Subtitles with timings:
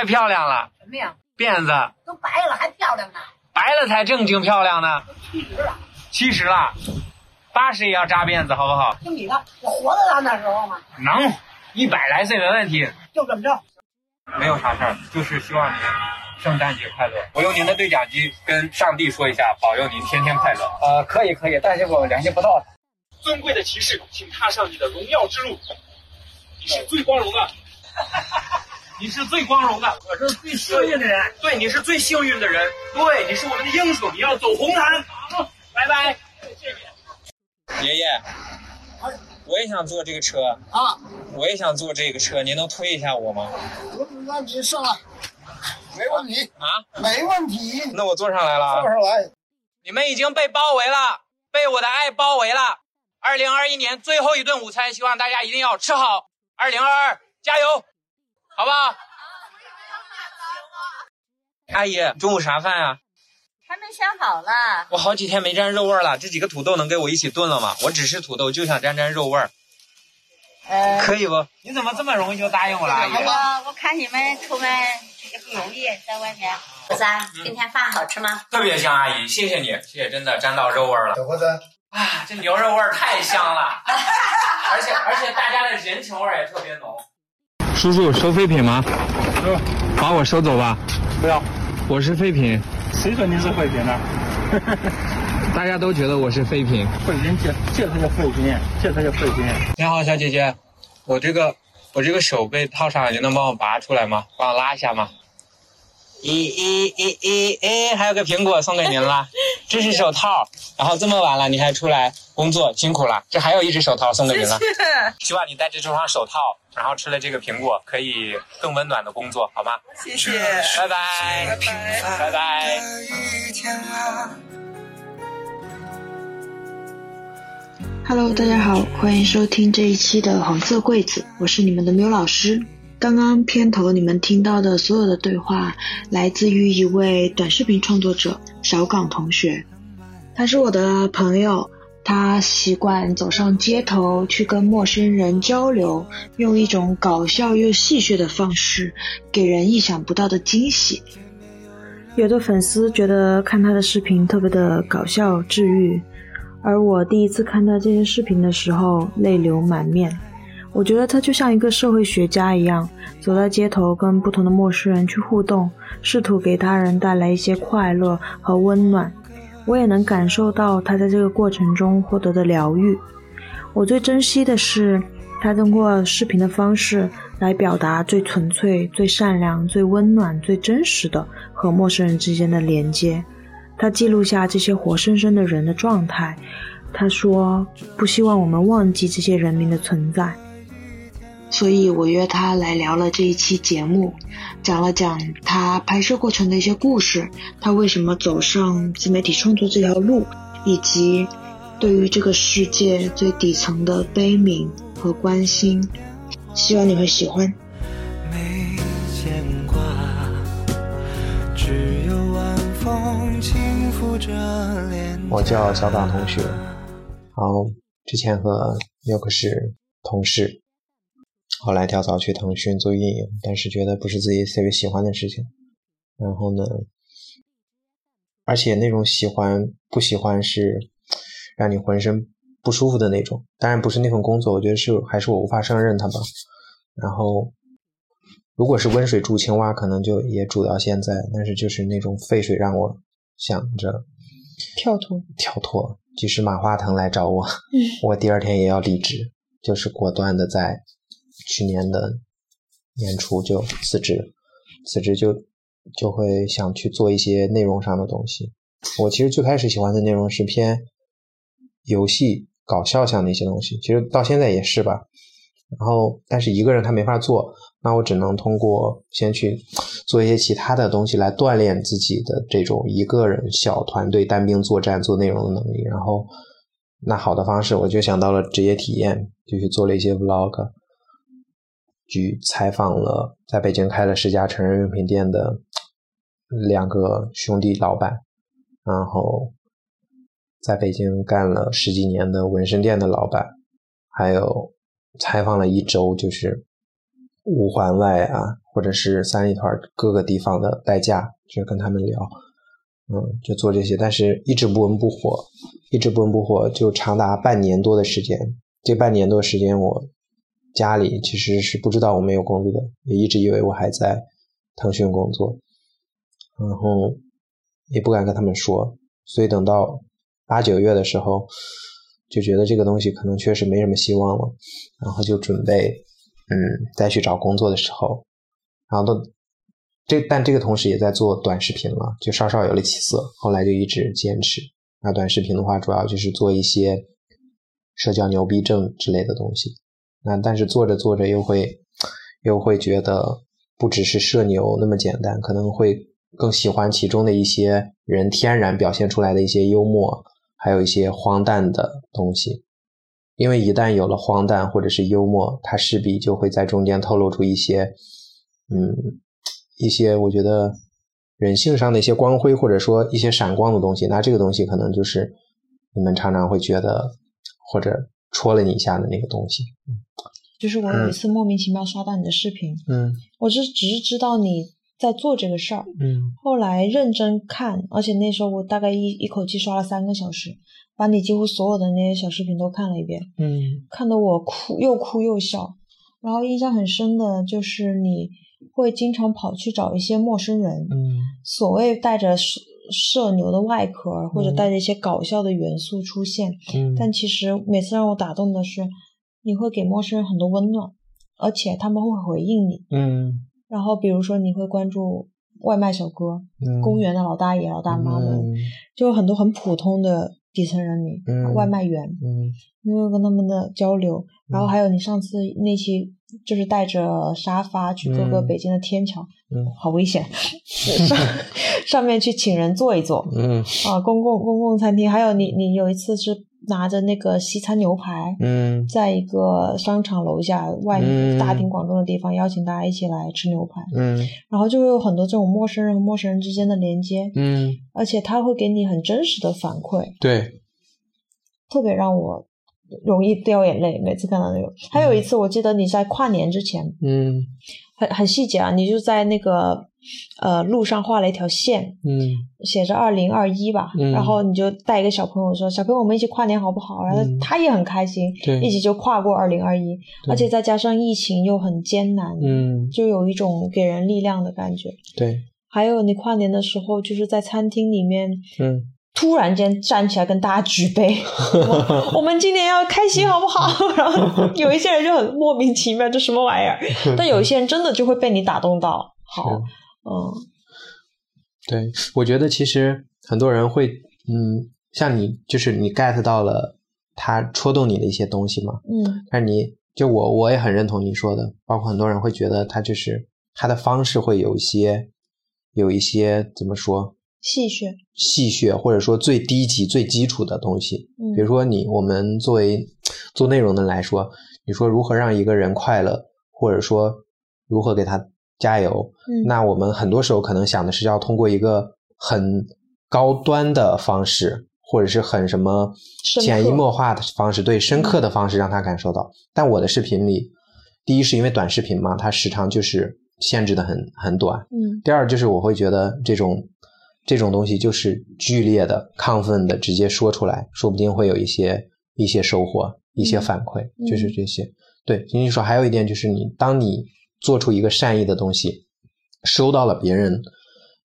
[0.00, 1.14] 太漂亮了，什么呀？
[1.36, 3.20] 辫子都白了还漂亮呢，
[3.52, 5.02] 白了才正经漂亮呢。
[5.06, 5.78] 都七十了，
[6.10, 6.72] 七十了，
[7.52, 8.94] 八十也要扎辫子，好不好？
[9.02, 10.78] 听你的，我活得到那时候吗？
[10.96, 11.30] 能，
[11.74, 12.90] 一百来岁没问题。
[13.12, 13.60] 就这么着。
[14.38, 15.78] 没有啥事儿，就是希望您
[16.38, 17.16] 圣诞节快乐。
[17.34, 20.64] 我用您的对讲机跟上帝说一下，保佑您天天快乐。
[20.80, 22.72] 呃，可以可以，但是我联系不到他。
[23.20, 25.58] 尊贵的骑士，请踏上你的荣耀之路。
[26.58, 27.50] 你是最光荣的，
[29.00, 31.34] 你是最光荣的，我是最幸运的人。
[31.40, 35.02] 对，你是最幸运的人，对，你是我们的英雄，你要走红毯。
[35.04, 36.14] 好，拜拜。
[37.82, 38.06] 爷爷，
[39.46, 40.98] 我也想坐这个车啊，
[41.32, 43.50] 我也想坐这个车，您能推一下我吗？
[44.26, 44.90] 那你上来，
[45.96, 48.90] 没问题啊，没问题，那我坐上来了啊坐。
[48.90, 49.30] 上来。
[49.82, 52.80] 你们已经被包围了，被我的爱包围了。
[53.18, 56.28] 二零二一年最后一顿午餐，希望大家一定要吃好。
[56.56, 57.82] 二零二二，加油，
[58.60, 58.94] 好不好？
[61.72, 62.98] 阿姨，中午啥饭啊？
[63.66, 64.50] 还没想好呢。
[64.90, 67.74] 我好几天没沾肉味儿了，这几个土豆能给我一起炖了吗？
[67.80, 69.50] 我只吃土豆，就想沾沾肉味儿，
[70.68, 71.46] 呃，可以不？
[71.62, 73.14] 你怎么这么容易就答应我了，阿姨？
[73.24, 73.32] 我
[73.64, 74.70] 我看你们出门
[75.32, 76.54] 也不容易，在外面。
[76.90, 78.42] 小三，今天饭好吃吗？
[78.50, 81.14] 特别香，阿姨，谢谢你，谢谢，真的沾到肉味儿了。
[81.14, 81.46] 小伙子，
[81.88, 83.82] 啊，这牛肉味儿太香了，
[84.70, 86.94] 而且而且大家的人情味儿也特别浓。
[87.80, 88.84] 叔叔收废品吗？
[89.42, 89.56] 收，
[89.96, 90.76] 把我收走吧，
[91.18, 91.42] 不要，
[91.88, 92.60] 我是废品，
[92.92, 93.98] 谁说你是废品呢？
[95.56, 96.86] 大家都觉得我是废品。
[97.06, 99.46] 废品，这这才叫废品，这才叫废品。
[99.78, 100.54] 你好，小姐姐，
[101.06, 101.56] 我这个
[101.94, 104.26] 我这个手被套上了，你能帮我拔出来吗？
[104.36, 105.08] 帮我拉一下吗？
[106.22, 109.26] 咦咦咦咦咦，还有个苹果送给您了，
[109.68, 110.46] 这是手套。
[110.76, 113.22] 然后这么晚了你还出来工作，辛苦了。
[113.30, 114.58] 这还有一只手套送给您了，
[115.20, 116.38] 希望你戴着这双手套，
[116.74, 119.72] 然后吃了这个苹果，可以更温暖的工作，好吗？
[120.04, 120.38] 谢谢。
[120.76, 121.58] 拜拜，
[122.18, 122.76] 拜拜。
[123.48, 124.30] 一天啊。
[128.06, 132.60] Hello，大家好，欢迎收听这一期的黄色柜子，我是你们的缪老师。
[133.00, 135.74] 刚刚片头你们听到的所有的对话，
[136.10, 139.64] 来自于一位短视频创作者小港同学，
[140.34, 141.70] 他是我的朋友，
[142.04, 146.04] 他习惯走上街头去跟陌生人交流，
[146.36, 148.92] 用一种搞笑又戏谑的方式，
[149.32, 151.02] 给人意想不到的惊喜。
[152.16, 155.98] 有的粉丝觉得看他的视频特别的搞笑治愈，
[156.62, 160.14] 而我第一次看到这些视频的时候，泪流满面。
[160.72, 162.88] 我觉得他就像一个社会学家一样，
[163.20, 165.68] 走在街头跟不同的陌生人去互动，
[166.00, 169.12] 试图给他人带来一些快乐和温暖。
[169.66, 172.96] 我也能感受到他在这个过程中获得的疗愈。
[173.72, 175.02] 我最珍惜的是
[175.40, 177.08] 他通过视频的方式
[177.40, 183.22] 来表达最纯粹、最善良、最温暖、最真实的和陌生人之间的连接。
[183.76, 186.36] 他记录下这些活生生的人的状态。
[186.92, 187.66] 他说
[187.96, 190.34] ：“不希望我们忘记这些人民的存在。”
[191.50, 194.14] 所以我约他来聊了这一期节目，
[194.62, 197.28] 讲了讲他拍摄过程的一些故事，
[197.60, 200.24] 他为什么走上自媒体创作这条路，
[200.64, 201.26] 以及
[201.78, 205.86] 对于这个世界最底层的悲悯和关心。
[206.54, 207.52] 希望你会喜欢。
[208.32, 208.76] 没
[209.14, 209.76] 牵挂，
[211.54, 213.54] 只有晚风轻
[213.92, 214.28] 拂着
[214.88, 217.70] 脸我叫小港同学，然后
[218.06, 220.60] 之前和佑克是同事，
[221.62, 225.44] 后来跳槽去腾讯做运营，但是觉得不是自己特别喜欢的事情。
[226.16, 226.64] 然后呢，
[228.44, 230.90] 而且那种喜欢不喜欢是
[231.56, 232.28] 让你浑身
[232.62, 233.44] 不舒服的那种。
[233.58, 236.14] 当然不是那份工作，我觉得是还是我无法胜任它吧。
[236.94, 237.52] 然后，
[238.54, 241.14] 如果是温水煮青蛙，可能就也煮到现在。
[241.32, 242.96] 但是就是那种沸水让我
[243.36, 244.04] 想着
[244.76, 245.98] 跳脱，跳脱。
[246.16, 247.46] 即使马化腾来找我，
[248.02, 249.32] 我第二天也要离职，
[249.62, 250.82] 就是果断的在
[251.46, 252.18] 去年的
[252.96, 254.34] 年初就辞职，
[254.86, 255.32] 辞职就
[255.98, 258.52] 就会想去做一些内容上的东西。
[259.02, 260.78] 我其实最开始喜欢的内容是偏
[261.84, 265.02] 游戏搞笑向的一些东西，其实到现在也是吧。
[265.78, 269.56] 然后，但是一个人他没法做，那我只能通过先去
[270.04, 275.82] 做一些其他的东西来锻炼自己的这种一个人小团队单兵作战做内容的能力。
[275.84, 276.26] 然后，
[277.00, 280.72] 那好的方式我就想到了职业体验，就去做了一些 vlog，
[282.10, 285.60] 去采访了在北京开了十家成人用品店的
[286.68, 288.18] 两个兄弟老板，
[288.84, 289.52] 然后
[290.60, 293.48] 在北京干了十几年的纹身店的老板，
[294.08, 294.72] 还有。
[295.18, 296.64] 采访了一周，就是
[297.42, 298.40] 五环外啊，
[298.72, 299.64] 或者是三里屯
[299.96, 302.16] 各个地方的代驾，就跟他们聊，
[303.12, 305.36] 嗯，就做这些，但是一直不温不火，
[305.90, 308.38] 一直不温不火，就长达半年多的时间。
[308.84, 310.00] 这半年多时间，我
[310.74, 314.22] 家里其实是不知道我没有工作的，也一直以为我还在
[314.76, 315.58] 腾讯工作，
[316.58, 317.16] 然后
[317.88, 320.00] 也不敢跟他们说，所以等到
[320.46, 321.46] 八九月的时候，
[322.28, 324.54] 就觉得这个东西可能确实没什么希望了，
[325.00, 325.88] 然后就准备，
[326.48, 326.56] 嗯，
[326.96, 328.24] 再去找工作的时候，
[328.88, 329.30] 然后都
[330.06, 334.60] 这但这个同时也在做短视频了，就稍稍有了起色，后来就一直坚持。
[335.02, 337.06] 那短视频的话，主要就是做一些
[337.94, 339.70] 社交牛逼症之类的东西。
[340.22, 341.80] 那但是做着做着又会
[342.42, 343.42] 又会觉得
[343.78, 350.24] 不只是社牛那么简单，可能会更喜欢其中的一些人天然表现出来的一些幽默，
[350.56, 352.64] 还有一些荒诞的东西。
[353.36, 357.94] 因为一旦有了荒诞或者是幽默，它势必就会在中间透露出一些，
[358.68, 358.94] 嗯，
[359.78, 360.74] 一些我觉得
[361.38, 364.06] 人性上的一些光辉，或者说一些闪光的东西。
[364.08, 365.34] 那这个东西可能就是
[365.94, 367.10] 你们常常会觉得
[367.72, 369.64] 或者戳了你一下的那个东西。
[370.58, 373.12] 就是我有一次莫名其妙刷到你的视频，嗯。
[373.38, 374.66] 我是只是知道你
[374.98, 376.20] 在做这个事儿，嗯。
[376.42, 380.50] 后来认真看，而且那时候我大概一一口气刷了三个小时，
[380.96, 383.86] 把你几乎所有的那些小视频都看了一遍，嗯。
[383.88, 385.76] 看得我哭又哭又笑。
[386.20, 388.28] 然后印象很深的就是你
[388.74, 391.16] 会经常跑去找一些陌生人，嗯。
[391.42, 392.36] 所谓带着
[392.90, 394.56] 社社牛的外壳，或者嗯。
[394.56, 396.94] 带着一些搞笑的元素出现，嗯。
[396.94, 398.88] 但其实每次让我打动的是，
[399.42, 400.90] 你会给陌生人很多温暖，
[401.38, 402.84] 而且他们会回应你。
[402.90, 403.40] 嗯。
[403.68, 405.28] 然后比如说你会关注
[405.60, 408.56] 外卖小哥、嗯，公园的老大爷、老大妈们，嗯。
[408.96, 412.50] 就很多很普通的底层人民、嗯外卖员，嗯。
[412.82, 414.24] 因为跟他们的交流。
[414.48, 416.12] 然后还有你上次那期
[416.46, 418.46] 就是带着沙发去各个嗯。
[418.46, 419.20] 北京的天桥，
[419.54, 419.66] 嗯。
[419.78, 420.24] 好危险，
[420.64, 421.18] 上
[421.86, 423.28] 上面去请人坐一坐。
[423.36, 423.62] 嗯。
[423.86, 426.34] 啊，公共公共餐厅，还有你你有一次是
[426.68, 428.86] 拿着那个西餐牛排，嗯。
[428.88, 434.18] 在一个商场楼下外面大庭广众的地方邀请大家一起来吃牛排，嗯。
[434.48, 440.60] 然后就会有很多这种陌生人和陌生人之间的连接，嗯，而且他会给你很真实的反馈，对，
[441.70, 442.46] 特别让我
[443.04, 444.00] 容易掉眼泪。
[444.04, 447.42] 每次看到那个，还有一次我记得你在跨年之前，嗯。
[447.96, 449.78] 很很细节啊，你就在那个
[450.40, 452.18] 呃路上画了一条线，嗯。
[452.64, 454.10] 写着二零二一吧，嗯。
[454.12, 457.38] 然后你就带一个小朋友说：“小朋友，我们一起跨年好不好？”然后嗯。
[457.38, 458.58] 他也很开心，对。
[458.62, 459.98] 一起就跨过二零二一，
[460.30, 462.88] 而且再加上疫情又很艰难，嗯。
[462.90, 464.88] 就有一种给人力量的感觉。
[465.14, 465.38] 对，
[465.68, 468.82] 还有你跨年的时候，就是在餐厅里面嗯
[469.14, 471.18] 突然间站起来跟大家举杯，
[471.54, 473.68] 我我们今年要开心好不好？
[473.96, 476.78] 然后有一些人就很莫名其妙，这什么玩意儿？
[477.16, 479.14] 但有一些人真的就会被你打动到。
[479.24, 479.44] 好，
[480.04, 480.32] 嗯
[481.68, 483.88] 对，我觉得其实很多人会，
[484.28, 486.78] 嗯，像你，就是你 get 到了
[487.14, 488.74] 他戳动你的一些东西嘛。
[488.88, 495.10] 嗯但你就我我也很认同你说的，包括很多人会觉得他就是他的方式会有一些
[495.74, 501.08] 有一些怎么说戏谑，戏谑，或者说最低级、最基础的东西。
[501.18, 502.86] 嗯比如说你我们作为
[503.34, 504.30] 做内容的来说，
[504.66, 507.14] 你说如何让一个人快乐，或者说
[507.66, 508.22] 如何给他
[508.58, 509.46] 加油，嗯。
[509.46, 512.66] 那我们很多时候可能想的是要通过一个很
[513.08, 515.94] 高端的方式，或者是很什么
[516.40, 519.30] 潜移默化的方式，对深刻的方式让他感受到。
[519.54, 520.50] 但我的视频里，
[521.06, 525.00] 第一是因为短视频嘛，它时长就是限制的很很短，嗯。
[525.02, 526.68] 第二就是我会觉得这种
[527.30, 531.80] 这种东西就是剧烈的、亢奋的直接说出来，说不定会有一些
[532.16, 534.68] 一些收获、一些反馈，嗯就是这些。
[535.06, 537.04] 对，金金说还有一点就是你当你
[537.40, 538.84] 做出一个善意的东西，
[539.44, 540.42] 收到了别人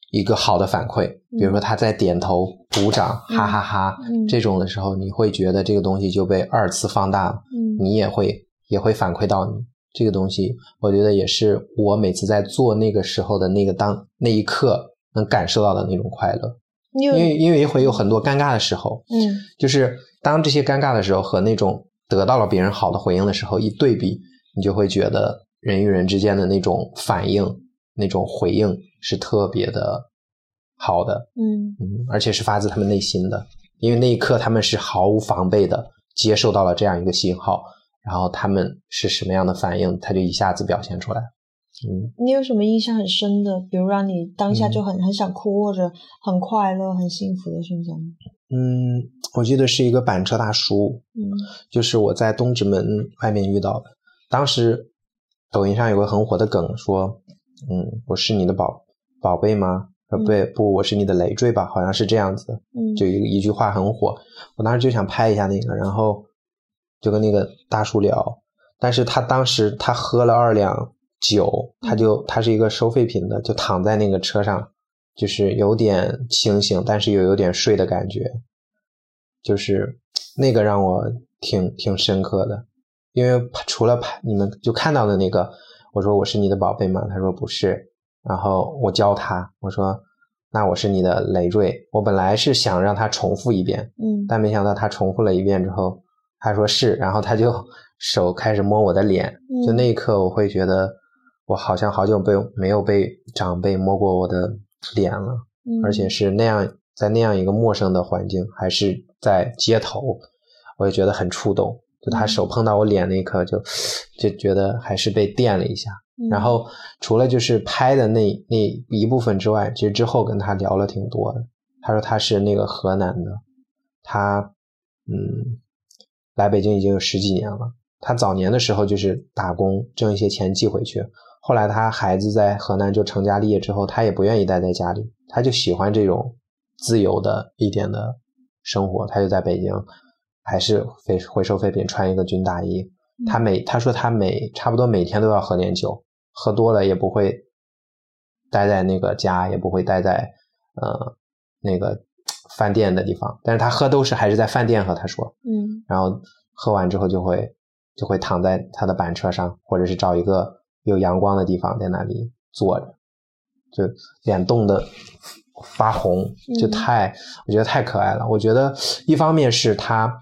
[0.10, 7.36] 一个好的反馈，比如说他在点头、鼓掌、嗯哈哈哈嗯这种的时候，你会觉得这个东西就被二次放大了。
[7.56, 9.52] 嗯你也会也会反馈到你
[9.94, 10.56] 这个东西。
[10.80, 16.58] 我觉得也是我每次在做那个时候的那个当那一刻能感受到的那种快乐，
[17.00, 19.36] 因为因为会有很多尴尬的时候，嗯。
[19.58, 24.20] 就是当这些尴尬的时候和那种得到了别人好的回应的时候一对比，
[24.56, 27.46] 你就会觉得人与人之间的那种反应、
[27.96, 30.04] 那种回应是特别的
[30.78, 31.76] 好的，嗯。
[31.80, 33.48] 嗯，而且是发自他们内心的，
[33.80, 37.64] 因为那一刻他们是毫无防备的接受到了这样一个信号，
[38.04, 41.22] 然后他们是什么样的反应，他就一下子表现出来。
[41.84, 45.92] 嗯你有什么印象很深的，比如让你当下嗯就很、很想哭或者
[46.24, 48.06] 很快乐、很幸福的瞬间吗？
[48.50, 49.04] 嗯，
[49.36, 51.28] 我记得是一个板车大叔，嗯
[51.70, 52.86] 就是我在东直门
[53.22, 53.86] 外面遇到的。
[54.30, 54.92] 当时
[55.52, 57.22] 抖音上有个很火的梗说，
[57.70, 58.86] 嗯，我是你的宝
[59.22, 59.90] 宝贝吗？
[60.10, 62.54] 说不不，我是你的累赘吧，好像是这样子的。
[62.74, 64.16] 嗯就一一句话很火，
[64.56, 66.24] 我当时就想拍一下那个，然后
[67.02, 68.40] 就跟那个大叔聊，
[68.80, 74.72] 但是他当时他喝了二两酒，他就他是一个收废品的，就躺在那个车上，
[75.16, 78.22] 就是有点清醒，但是又有点睡的感觉，
[79.42, 80.00] 就是
[80.38, 81.04] 那个让我
[81.40, 82.66] 挺挺深刻的，
[83.14, 85.50] 因为除了拍你们就看到的那个，
[85.94, 87.06] 我说我是你的宝贝吗？
[87.10, 87.92] 他说不是，
[88.24, 89.98] 然后我教他，我说
[90.52, 91.88] 那我是你的累赘。
[91.92, 94.26] 我本来是想让他重复一遍，嗯。
[94.28, 96.02] 但没想到他重复了一遍之后，
[96.40, 97.54] 他说是，然后他就
[97.98, 99.34] 手开始摸我的脸，
[99.66, 100.94] 就那一刻我会觉得
[101.46, 104.58] 我好像好久被没有被长辈摸过我的
[104.96, 105.34] 脸了，
[105.66, 110.20] 嗯，而且是那样在那样一个陌生的环境，还是在街头，
[110.78, 111.80] 我也觉得很触动。
[112.02, 113.60] 就他手碰到我脸那一刻就，
[114.20, 115.90] 就觉得还是被电了一下。
[116.18, 116.66] 嗯然后
[117.02, 118.58] 除了就是拍的那那
[118.90, 121.46] 一部分之外，其实之后跟他聊了挺多的。
[121.82, 123.32] 他说他是那个河南的，
[124.02, 124.40] 他
[125.08, 125.60] 嗯
[126.36, 127.74] 来北京已经有十几年了。
[128.00, 131.06] 他早年的时候就是打工挣一些钱寄回去，
[131.48, 136.36] 后来他孩子在河南就成家立业之后，他也不愿意待在家里，他就喜欢这种
[136.80, 138.18] 自由的一点的
[138.64, 139.72] 生活，他就在北京
[140.42, 142.92] 还是回回收废品，穿一个军大衣。
[143.28, 147.46] 他每他说他每差不多每天都要喝点酒，喝多了也不会
[148.50, 150.28] 待在那个家，也不会待在
[150.82, 151.16] 呃
[151.62, 151.96] 那个
[152.58, 154.96] 饭店的地方，但是他喝都是还是在饭店喝。
[154.96, 156.20] 他说，嗯然后
[156.56, 157.56] 喝完之后就会
[157.96, 160.52] 就会躺在他的板车上，或者是找一个
[160.86, 162.96] 有阳光的地方在那里坐着，
[163.72, 163.84] 就
[164.24, 164.84] 脸冻得
[165.76, 167.14] 发红，就嗯太、
[167.46, 168.26] 我觉得太可爱了。
[168.28, 168.74] 我觉得
[169.06, 170.20] 一方面是他。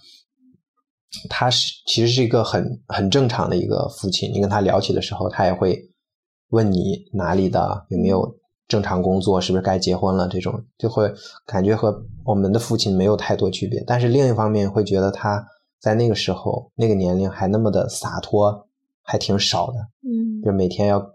[1.30, 5.80] 他是其实是一个很很正常的一个父亲，你跟他聊起的时候，他也会
[6.50, 8.36] 问你哪里的，有没有
[8.68, 11.14] 正常工作，是不是该结婚了，这种就会
[11.46, 13.84] 感觉和我们的父亲没有太多区别。
[13.86, 15.46] 但是另一方面会觉得他
[15.80, 18.68] 在那个时候那个年龄还那么的洒脱，
[19.04, 21.14] 还挺少的，嗯就每天要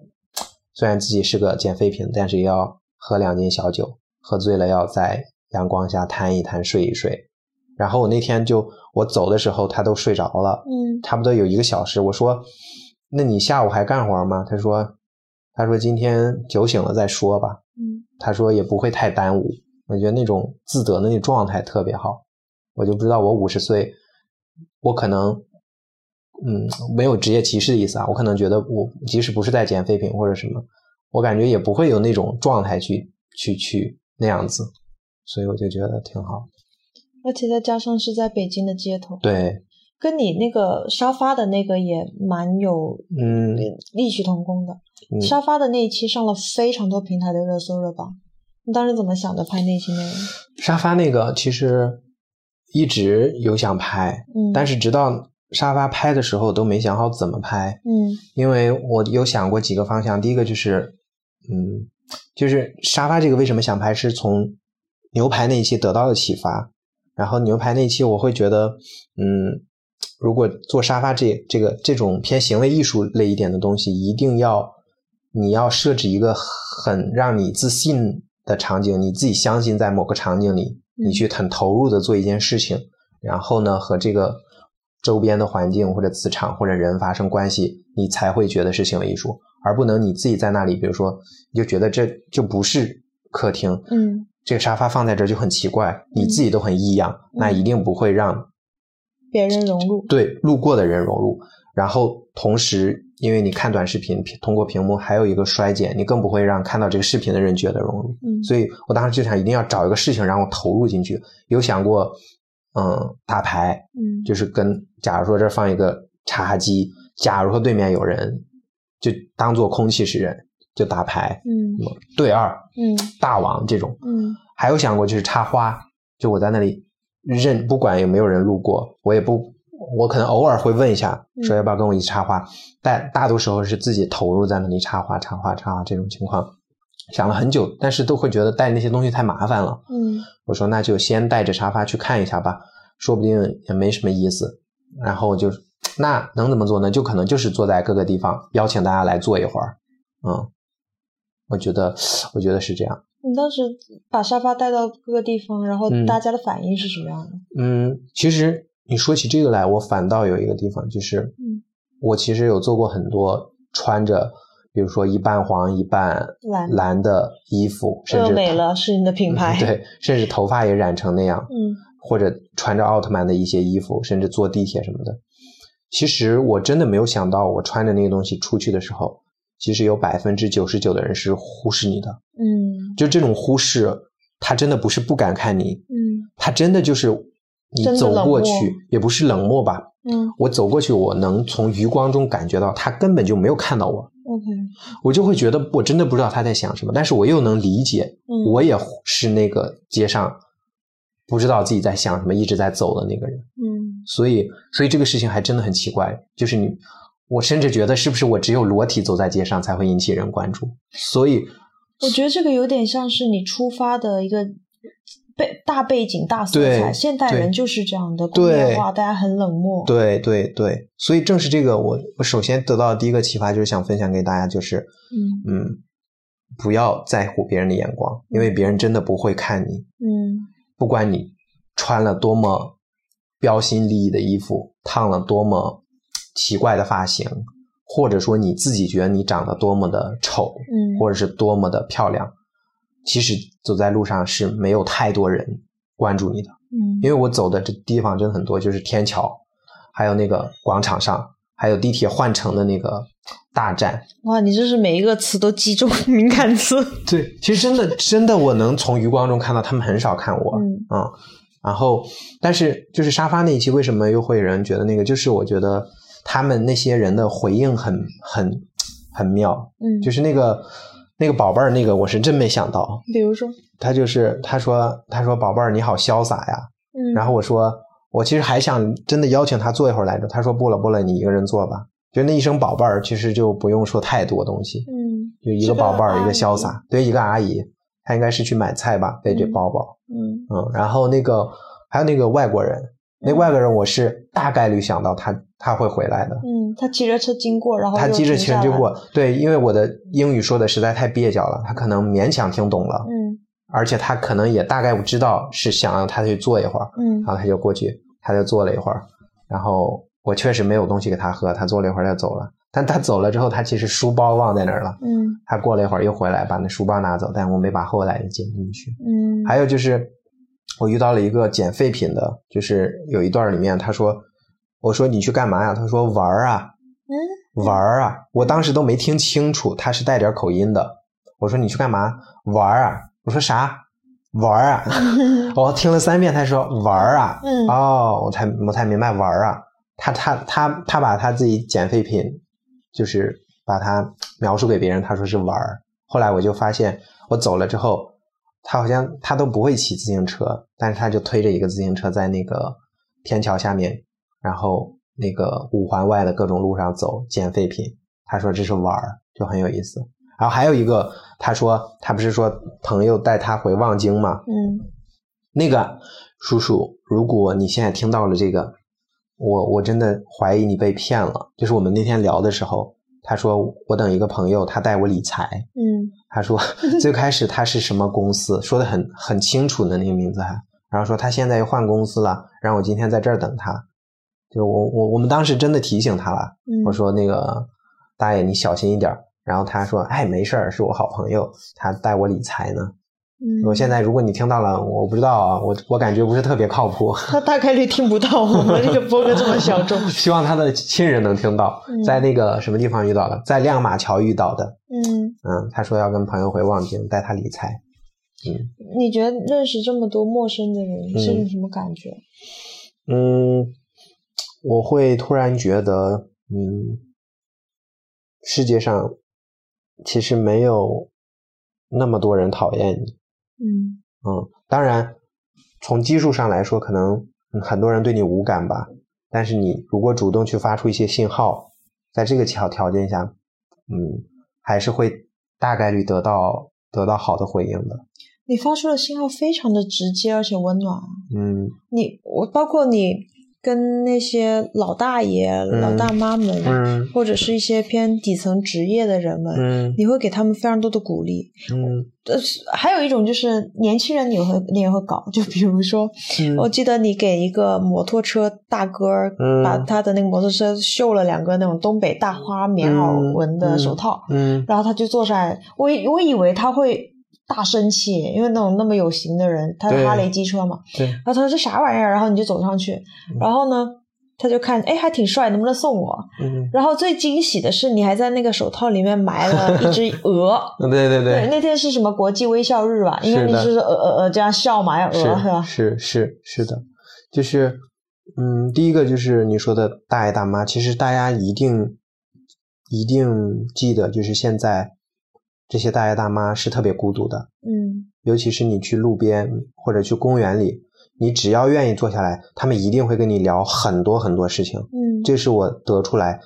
[0.74, 7.28] 虽然自己是个捡废品，但是也要喝两斤小酒，喝醉了要在阳光下摊一摊，睡一睡。
[7.76, 12.00] 然后我那天就我走的时候，他都睡着了，嗯差不多有一个小时。
[12.00, 12.42] 我说
[13.08, 14.96] ：“那你下午还干活吗？”他说
[15.54, 19.48] ：“他说今天酒醒了再说吧。”嗯他说也不会太耽误。
[19.86, 22.24] 我觉得那种自得的那状态特别好。
[22.74, 23.94] 我就不知道我五十岁，
[24.80, 25.40] 我可能，
[26.46, 28.06] 嗯，没有职业歧视的意思啊。
[28.06, 30.64] 我可能觉得我即使不是在捡废品或者什么，
[31.10, 34.64] 我感觉也不会有那种状态去去去那样子。
[35.24, 36.48] 所以我就觉得挺好。
[37.24, 39.62] 而且再加上是在北京的街头，对，
[39.98, 43.58] 跟你那个沙发的那个也蛮有嗯
[43.92, 44.72] 异曲同工的。
[45.12, 48.16] 嗯，沙发的那一期上了非常多平台的热搜热榜，
[48.64, 50.12] 你当时怎么想的拍那期内容？
[50.62, 52.00] 沙发那个其实
[52.72, 60.20] 一直有想拍，嗯，但是直到沙发拍的时候都没想好怎么拍，嗯因为我有想过几个方向。
[60.20, 60.94] 第一个就是，
[61.50, 61.88] 嗯，
[62.34, 64.54] 就是沙发这个为什么想拍，是从
[65.12, 66.70] 牛排那一期得到的启发。
[67.14, 68.76] 然后牛排那一期我会觉得，
[69.16, 69.64] 嗯，
[70.20, 74.70] 如果做沙发这这个这种偏行为艺术类一点的东西，一定要
[75.32, 82.78] 你要设置一个很让你自信的场景，你自己相信在某个场景里，你去很投入的做一件事情，
[83.20, 84.36] 然后呢和这个
[85.02, 91.18] 周边的环境或者磁场或者人发生关系，你才会觉得是行为艺术，而不能你自己在那里，比如说
[91.52, 98.48] 你就觉得这就不是客厅，嗯这个沙发放在这儿就很奇怪，你自己都很异样，那一定不会让
[99.30, 100.06] 别人融入。
[100.08, 101.38] 对路过的人融入。
[101.74, 108.16] 然后同时，因为你看短视频，通过屏幕还有一个衰减，你更不会让看到这个视频的人觉得融入。
[108.22, 111.20] 嗯所以我当时就想，一定要找一个事情让我投入进去。
[111.48, 112.10] 有想过，
[112.74, 114.22] 嗯，打牌，嗯。
[114.24, 118.44] 就是跟假如说这儿放一个茶几，假如说对面有人，
[119.00, 120.36] 就当做空气是人，
[120.74, 121.78] 就打牌，嗯
[122.16, 123.96] 对二、嗯大王这种。
[124.04, 124.34] 嗯。
[124.56, 125.78] 还有想过就是插花，
[126.18, 126.84] 就我在那里
[127.22, 129.54] 认，不管有没有人路过，我也不，
[129.96, 132.44] 我可能偶尔会问一下，说要不要跟我一起插花，
[132.82, 136.44] 但大多时候是自己投入在那里插花、插花、插花这种情况，
[137.12, 139.80] 想了很久，但是都会觉得带那些东西太麻烦了。
[139.88, 142.60] 嗯我说那就先带着沙发去看一下吧，
[142.98, 144.60] 说不定也没什么意思。
[145.04, 145.50] 然后就
[145.98, 146.90] 那能怎么做呢？
[146.90, 149.76] 就可能就是坐在各个地方邀请大家来坐一会儿，
[150.26, 150.48] 嗯，
[151.48, 151.94] 我觉得
[152.34, 153.04] 我觉得是这样。
[153.22, 153.62] 你当时
[154.10, 157.32] 把沙发带到各个地方，然后嗯大家的反应是什么样的？
[157.60, 161.62] 嗯，其实你说起这个来，我反倒有一个地方，就是，嗯，
[162.00, 164.32] 我其实有做过很多穿着
[164.72, 175.18] 比如说一半黄一半蓝蓝的衣服，甚至饿美了是你的品牌，嗯对，甚至头发也染成那样，嗯或者穿着奥特曼的一些衣服，甚至坐地铁什么的。
[175.90, 179.20] 其实我真的没有想到，我穿着那个东西出去的时候，
[179.58, 182.10] 其实有百分之九十九的人是忽视你的。
[182.38, 183.92] 嗯就这种忽视，
[184.38, 187.08] 他真的不是不敢看你，嗯他真的就是
[187.70, 188.50] 你走过去，
[188.90, 189.82] 也不是冷漠吧？
[190.10, 194.44] 嗯我走过去，我能从余光中感觉到他根本就没有看到我，，OK，
[195.02, 200.32] 我就会觉得我真的不知道他在想什么，但是我又能理解，嗯我也是那个街上
[201.26, 203.38] 不知道自己在想什么，一直在走的那个人。
[203.56, 206.68] 嗯所以，所以这个事情还真的很奇怪，就是你，
[207.28, 210.70] 我甚至觉得是不是我只有裸体走在街上才会引起人关注？
[210.92, 211.44] 所以，
[212.00, 214.46] 我觉得这个有点像是你出发的一个
[215.38, 216.92] 背大背景、大色彩。
[216.92, 219.84] 现代人就是这样的工业化，大家很冷漠。
[219.86, 225.16] 对对对，所以正是这个，我我首先得到的第一个启发就是想分享给大家，就是嗯。
[225.46, 225.78] 嗯，
[226.58, 230.36] 不要在乎别人的眼光，因为别人真的不会看你，嗯。
[230.76, 231.32] 不管你
[231.76, 232.78] 穿了多么
[233.38, 235.84] 标新立异的衣服，烫了多么
[236.34, 237.28] 奇怪的发型，
[237.84, 240.98] 或者说你自己觉得你长得多么的丑，嗯。
[240.98, 242.28] 或者是多么的漂亮，
[243.04, 245.60] 其实走在路上是没有太多人
[245.96, 246.50] 关注你的。
[246.70, 249.34] 嗯因为我走的这地方真的很多，就是天桥，
[249.92, 253.02] 还有那个广场上，还有地铁换乘的那个
[253.54, 254.02] 大站。
[254.24, 256.76] 哇，你这是每一个词都击中 敏感词。
[257.06, 261.10] 对，其实真的真的，我能从余光中看到他们很少看我，嗯嗯，
[261.62, 262.04] 然后，
[262.40, 265.02] 但是就是沙发那一期，为什么又会有人觉得那个？
[265.02, 265.86] 就是我觉得
[266.24, 268.62] 他们那些人的回应很很
[269.12, 270.62] 很妙，嗯，就是那个
[271.18, 273.48] 那个宝贝儿，那个我是真没想到，比如说，
[273.78, 277.72] 他就是他说他说宝贝儿你好潇洒呀，嗯，然后我说
[278.10, 281.86] 我其实还想真的邀请他坐一会儿来着，他说不了不了，你一个人坐吧。
[282.12, 285.28] 就那一声宝贝儿，其实就不用说太多东西，嗯。
[285.42, 287.62] 就一个个宝贝儿，一个潇洒，对，一个阿姨，
[288.04, 291.46] 她应该是去买菜吧，背着嗯包包，嗯嗯，然后那个
[291.90, 292.82] 还有那个外国人，
[293.20, 303.38] 那外国人我是大概率想到他他会回来的，嗯，他骑着车经过，然后他骑着车经过，对，因为我的英语说的实在太蹩脚了，他可能勉强听懂了，嗯
[303.70, 309.02] 而且他可能也大概知道是想让他去坐一会儿，嗯然后他就过去，他就坐了一会儿，
[309.48, 312.48] 然后我确实没有东西给他喝，他坐了一会儿就走了。
[312.70, 314.96] 但他走了之后，他其实书包忘在那儿了。
[315.02, 318.90] 嗯他过了一会儿又回来，把那书包拿走，但我没把后来的捡进去。
[319.06, 320.06] 嗯，还有就是，
[320.78, 324.14] 我遇到了一个捡废品的，就是有一段里面他说，
[324.80, 325.74] 我说你去干嘛呀？
[325.74, 326.70] 他说玩儿啊，
[327.08, 328.16] 嗯玩儿啊。
[328.32, 330.96] 我当时都没听清楚，他是带点口音的。
[331.38, 332.14] 我说你去干嘛？
[332.44, 333.00] 玩儿啊。
[333.24, 333.76] 我说啥？
[334.32, 334.84] 玩儿啊。
[335.56, 337.40] 我听了三遍，他说玩儿啊。
[337.42, 339.62] 嗯哦，我才我才明白玩儿啊。
[339.96, 342.22] 他他他他把他自己捡废品，
[342.92, 345.80] 就是把它描述给别人，他说是玩儿。
[346.06, 348.12] 后来我就发现，我走了之后，
[348.62, 352.76] 他好像他都不会骑自行车，但是他就推着一个自行车在那个
[353.24, 354.04] 天桥下面，
[354.40, 357.84] 然后那个五环外的各种路上走捡废品。
[358.24, 360.00] 他说这是玩儿，就很有意思。
[360.38, 362.48] 然后还有一个，他说他不是说
[362.82, 364.42] 朋友带他回望京吗？
[364.46, 364.78] 嗯
[365.52, 365.98] 那个
[366.40, 368.74] 叔叔，如果你现在听到了这个，
[369.38, 371.50] 我我真的怀疑你被骗了。
[371.56, 375.44] 就是我们那天聊的时候，他说我等一个朋友，他带我理财。
[375.74, 376.60] 嗯他说
[377.00, 380.50] 最开始他是什么公司，说的很很清楚的那个名字还，
[380.90, 383.87] 然后说他现在又换公司了，让我今天在这儿等他。
[384.50, 387.66] 就我我我们当时真的提醒他了，嗯，我说那个
[388.16, 389.24] 大爷你小心一点儿。
[389.44, 392.82] 然后他说哎没事儿，是我好朋友，他带我理财呢。
[393.40, 397.14] 嗯，我现在如果你听到了，我不知道啊，我我感觉不是特别靠谱。
[397.14, 399.98] 他大概率听不到我们这个播客这么小众。
[400.10, 404.64] 希望他的亲人能听到嗯， 在那个什么地方遇到的，在亮马桥遇到的。
[404.90, 407.68] 嗯，嗯，他说要跟朋友回望京，带他理财。
[408.46, 408.54] 嗯
[408.96, 412.10] 你觉得认识这么多陌生的人是嗯种什么感觉？
[413.06, 413.66] 嗯，
[414.62, 416.98] 我会突然觉得，嗯，
[418.42, 419.14] 世界上
[420.04, 421.10] 其实没有
[421.88, 423.16] 那么多人讨厌你。
[423.64, 425.16] 嗯嗯，当然，
[425.80, 428.88] 从基数上来说，可能嗯很多人对你无感吧。
[429.30, 431.72] 但是你如果主动去发出一些信号，
[432.12, 433.22] 在这个条条件下，
[433.88, 434.24] 嗯，
[434.60, 435.26] 还是会
[435.58, 438.06] 大概率得到得到好的回应的。
[438.46, 441.04] 你发出的信号非常的直接而且温暖啊。
[441.36, 443.26] 嗯你我包括你
[443.68, 447.06] 跟那些老大爷、老大妈们，嗯。
[447.12, 449.94] 或者是一些偏底层职业的人们，嗯。
[449.98, 451.50] 你会给他们非常多的鼓励。
[451.70, 452.06] 嗯。
[452.24, 456.08] 呃，是还有一种就是年轻人，你也会 你也会搞，就比如说，
[456.40, 456.56] 嗯。
[456.56, 459.06] 我记得你给一个摩托车大哥
[459.62, 464.64] 把他的那个摩托车绣了两个那种东北大花棉袄纹的手套，嗯。
[464.66, 467.12] 然后他就坐上来，我以我以为他会
[467.48, 473.02] 大生气，因为那种那么有型的人，他是哈雷机车嘛，对然后他说这啥玩意儿，然后你就走上去，
[473.40, 473.88] 然后呢，
[474.36, 476.16] 他就看，哎，还挺帅，能不能送我？
[476.42, 480.60] 嗯，然后最惊喜的是，你还在那个手套里面埋了 一只鹅。
[480.78, 483.18] 对对对，那天是什么国际微笑日吧？
[483.22, 485.62] 应该是的就是呃呃呃这样笑嘛，要鹅是吧？
[485.62, 486.82] 是是是的，
[487.32, 487.78] 就是
[488.36, 491.96] 嗯，第一个就是你说的大爷大妈，其实大家一定
[492.90, 493.26] 一定
[493.74, 494.92] 记得，就是现在
[495.68, 500.82] 这些大爷大妈是特别孤独的，嗯尤其是你去路边或者去公园里，
[501.18, 504.80] 你只要愿意坐下来，他们一定会跟你聊很多很多事情。
[504.80, 506.40] 嗯这是我得出来，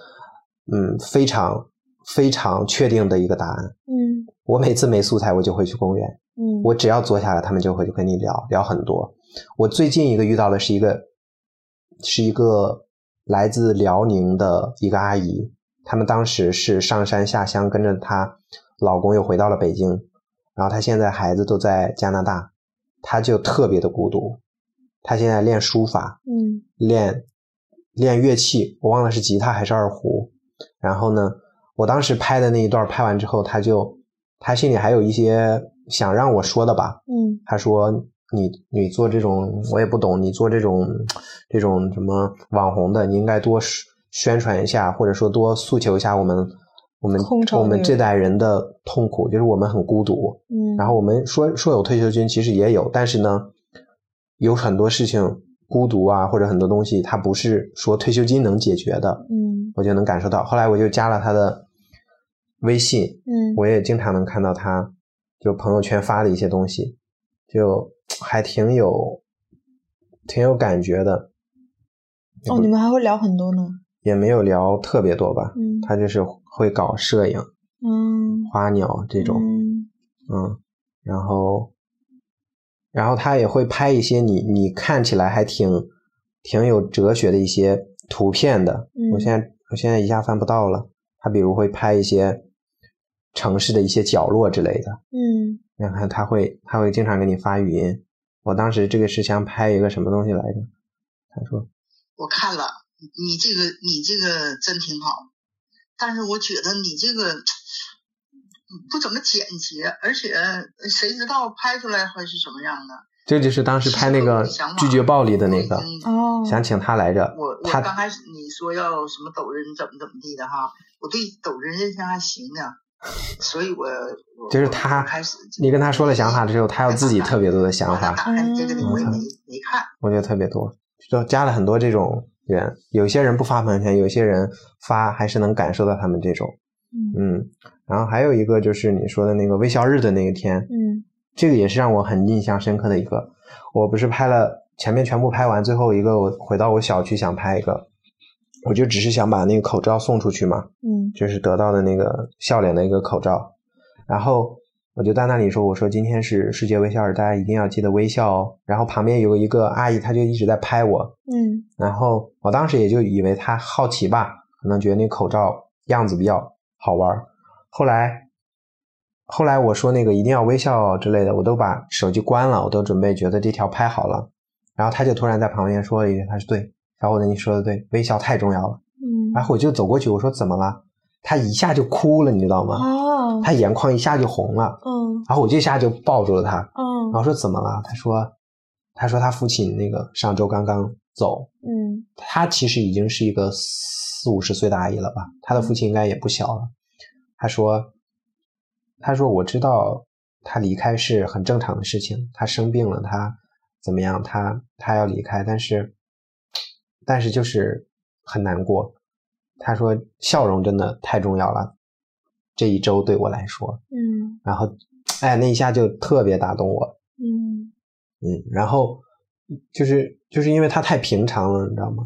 [0.73, 1.69] 嗯，非常
[2.15, 3.65] 非常确定的一个答案。
[3.87, 6.07] 嗯我每次没素材，我就会去公园，
[6.37, 9.15] 嗯，我只要坐下来，他们就会跟你聊聊很多。
[9.57, 11.01] 我最近一个遇到的是一个，
[12.03, 12.85] 是一个
[13.25, 15.53] 来自辽宁的一个阿姨，
[15.85, 18.37] 他们当时是上山下乡，跟着她
[18.83, 19.89] 老公又回到了北京，
[20.55, 22.53] 然后她现在孩子都在加拿大，
[23.01, 24.39] 她就特别的孤独。
[25.03, 27.25] 她现在练书法，嗯练
[27.93, 30.31] 练乐器，我忘了是吉他还是二胡。
[30.81, 31.33] 然后呢，
[31.77, 33.99] 我当时拍的那一段拍完之后，他就
[34.39, 37.03] 他心里还有一些想让我说的吧。
[37.07, 37.91] 嗯他说
[38.33, 40.89] 你你做这种我也不懂，你做这种
[41.49, 43.61] 这种什么网红的，你应该多
[44.11, 46.49] 宣传一下，或者说多诉求一下我们
[47.03, 47.21] 我们
[47.59, 50.41] 我们这代人的痛苦，就是我们很孤独。
[50.49, 53.51] 嗯，然后我们说说有退休金，其实也有，但是呢，
[54.39, 59.27] 有很多事情孤独啊，或者很多东西，它不是说退休金能解决的。
[59.29, 60.45] 嗯我就能感受到。
[60.45, 61.67] 后来我就加了他的
[62.61, 64.93] 微信，嗯我也经常能看到他
[65.41, 66.97] 就朋友圈发的一些东西，
[67.49, 69.23] 就还挺有
[70.29, 71.31] 挺有感觉的。
[72.49, 73.67] 哦，你们还会聊很多呢。
[74.03, 76.21] 也没有聊特别多吧，嗯他就是
[76.55, 77.39] 会搞摄影、
[77.83, 79.89] 嗯花鸟这种，嗯
[80.29, 80.61] 嗯，
[81.03, 81.73] 然后，
[82.91, 85.89] 然后他也会拍一些你你看起来还挺
[86.43, 88.91] 挺有哲学的一些图片的。
[88.95, 90.91] 嗯我现在我现在一下翻不到了。
[91.19, 92.45] 他比如会拍一些
[93.33, 98.05] 城市的一些角落之类的，嗯然后他会他会经常给你发语音。
[98.43, 100.67] 我当时这个是想拍一个什么东西来着？
[101.31, 101.67] 他说
[102.17, 102.65] 我看了
[103.01, 105.11] 你这个，你这个真挺好，
[106.05, 107.33] 但是我觉得你这个
[108.91, 110.35] 不怎么简洁，而且
[110.91, 112.95] 谁知道拍出来会是什么样的？
[113.25, 114.45] 这就是当时拍那个
[114.77, 117.57] 拒绝暴力的那个，哦，想请他来着我。
[117.81, 122.75] 刚开始你说要什么抖音怎么怎么地的哈，我对抖音印象还行呢，
[123.39, 129.85] 所以我我就是他开始你跟他说了想法之后，他有自己特别多的想法，打开这个我也没没看。
[130.01, 130.77] 我觉得特别多，
[131.09, 132.75] 就加了很多这种人。
[132.91, 134.49] 有些人不发朋友圈，有些人
[134.87, 136.49] 发还是能感受到他们这种，
[137.17, 137.45] 嗯。
[137.87, 143.31] 然后还有一个就是你说的那个微笑日的那一天，嗯这个也是让我很印象深刻的一个。
[143.75, 147.89] 我不是拍了前面全部拍完，最后一个我回到我小区想拍一个，
[148.65, 153.55] 我就只是想把那个口罩送出去嘛，嗯就是得到的那个笑脸的一个口罩。
[154.07, 154.57] 然后
[154.95, 161.01] 我就在那里说：“我说今天是世界微笑日，大家一定要记得微笑哦。”然后旁边有一个阿姨，她就一直在拍我，
[161.33, 167.11] 嗯然后我当时也就以为她好奇吧，可能觉得那口罩样子比较好玩。
[167.71, 168.29] 后来，
[169.25, 174.31] 后来我说那个一定要微笑之类的，我都把手机关了，我都准备觉得这条拍好了。
[174.77, 180.85] 然后她就突然在旁边说了一句：“她说对，小伙子你说的对，微笑太重要了。”嗯，然后我就走过去，我说怎么了？
[181.23, 182.77] 她一下就哭了，你知道吗？
[182.77, 187.81] 哦，她眼眶一下就红了，嗯然后我这下就抱住了他，嗯然后说怎么了？
[187.85, 188.33] 他说，
[188.95, 195.27] 他说他父亲那个上周刚刚走，嗯他其实已经是一个四五十岁的阿姨了吧？
[195.43, 196.63] 他的父亲应该也不小了。
[197.37, 197.93] 他说，
[199.01, 200.07] 他说我知道
[200.43, 203.37] 他离开是很正常的事情，他生病了，他
[203.83, 204.23] 怎么样？
[204.23, 205.95] 他他要离开，但是
[207.05, 207.89] 但是就是
[208.25, 208.95] 很难过。
[209.59, 211.77] 他说笑容真的太重要了，
[212.57, 214.77] 这一周对我来说，嗯然后
[215.21, 217.73] 哎那一下就特别打动我，嗯
[218.21, 219.01] 嗯，然后
[219.73, 222.05] 就是就是因为他太平常了，你知道吗？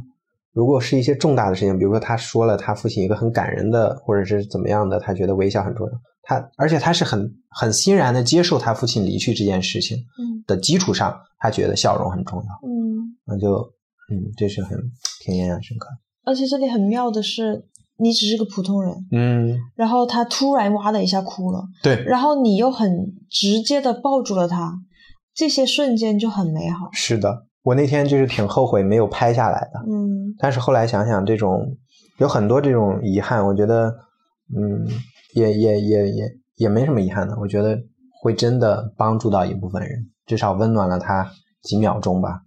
[0.52, 5.92] 如果是一些重大的事情，比如说他说了他父亲一个很感人的，或者是怎么样的，他觉得微笑很重要。
[6.22, 12.68] 他而且他是很很欣然的接受他父亲离去这件事情嗯的基础上，他觉得笑容很重要。
[12.68, 13.58] 嗯那就
[14.10, 14.78] 嗯，这是很
[15.20, 15.88] 挺印象深刻。
[16.24, 17.66] 而且这里很妙的是，
[17.98, 22.90] 你只是个普通人，嗯，然后他突然哇的一下哭了，对，然后你又很
[23.30, 24.78] 直接的抱住了他，
[25.34, 26.88] 这些瞬间就很美好。
[26.92, 31.76] 是的，我那天就是挺后悔没有拍下来的，嗯但是后来想想，这种
[32.18, 33.88] 有很多这种遗憾，我觉得，
[34.54, 34.86] 嗯，
[35.34, 36.24] 也也也也
[36.56, 37.34] 也没什么遗憾的。
[37.40, 37.78] 我觉得
[38.22, 41.32] 会真的帮助到一部分人，至少温暖了他
[41.62, 42.42] 几秒钟吧。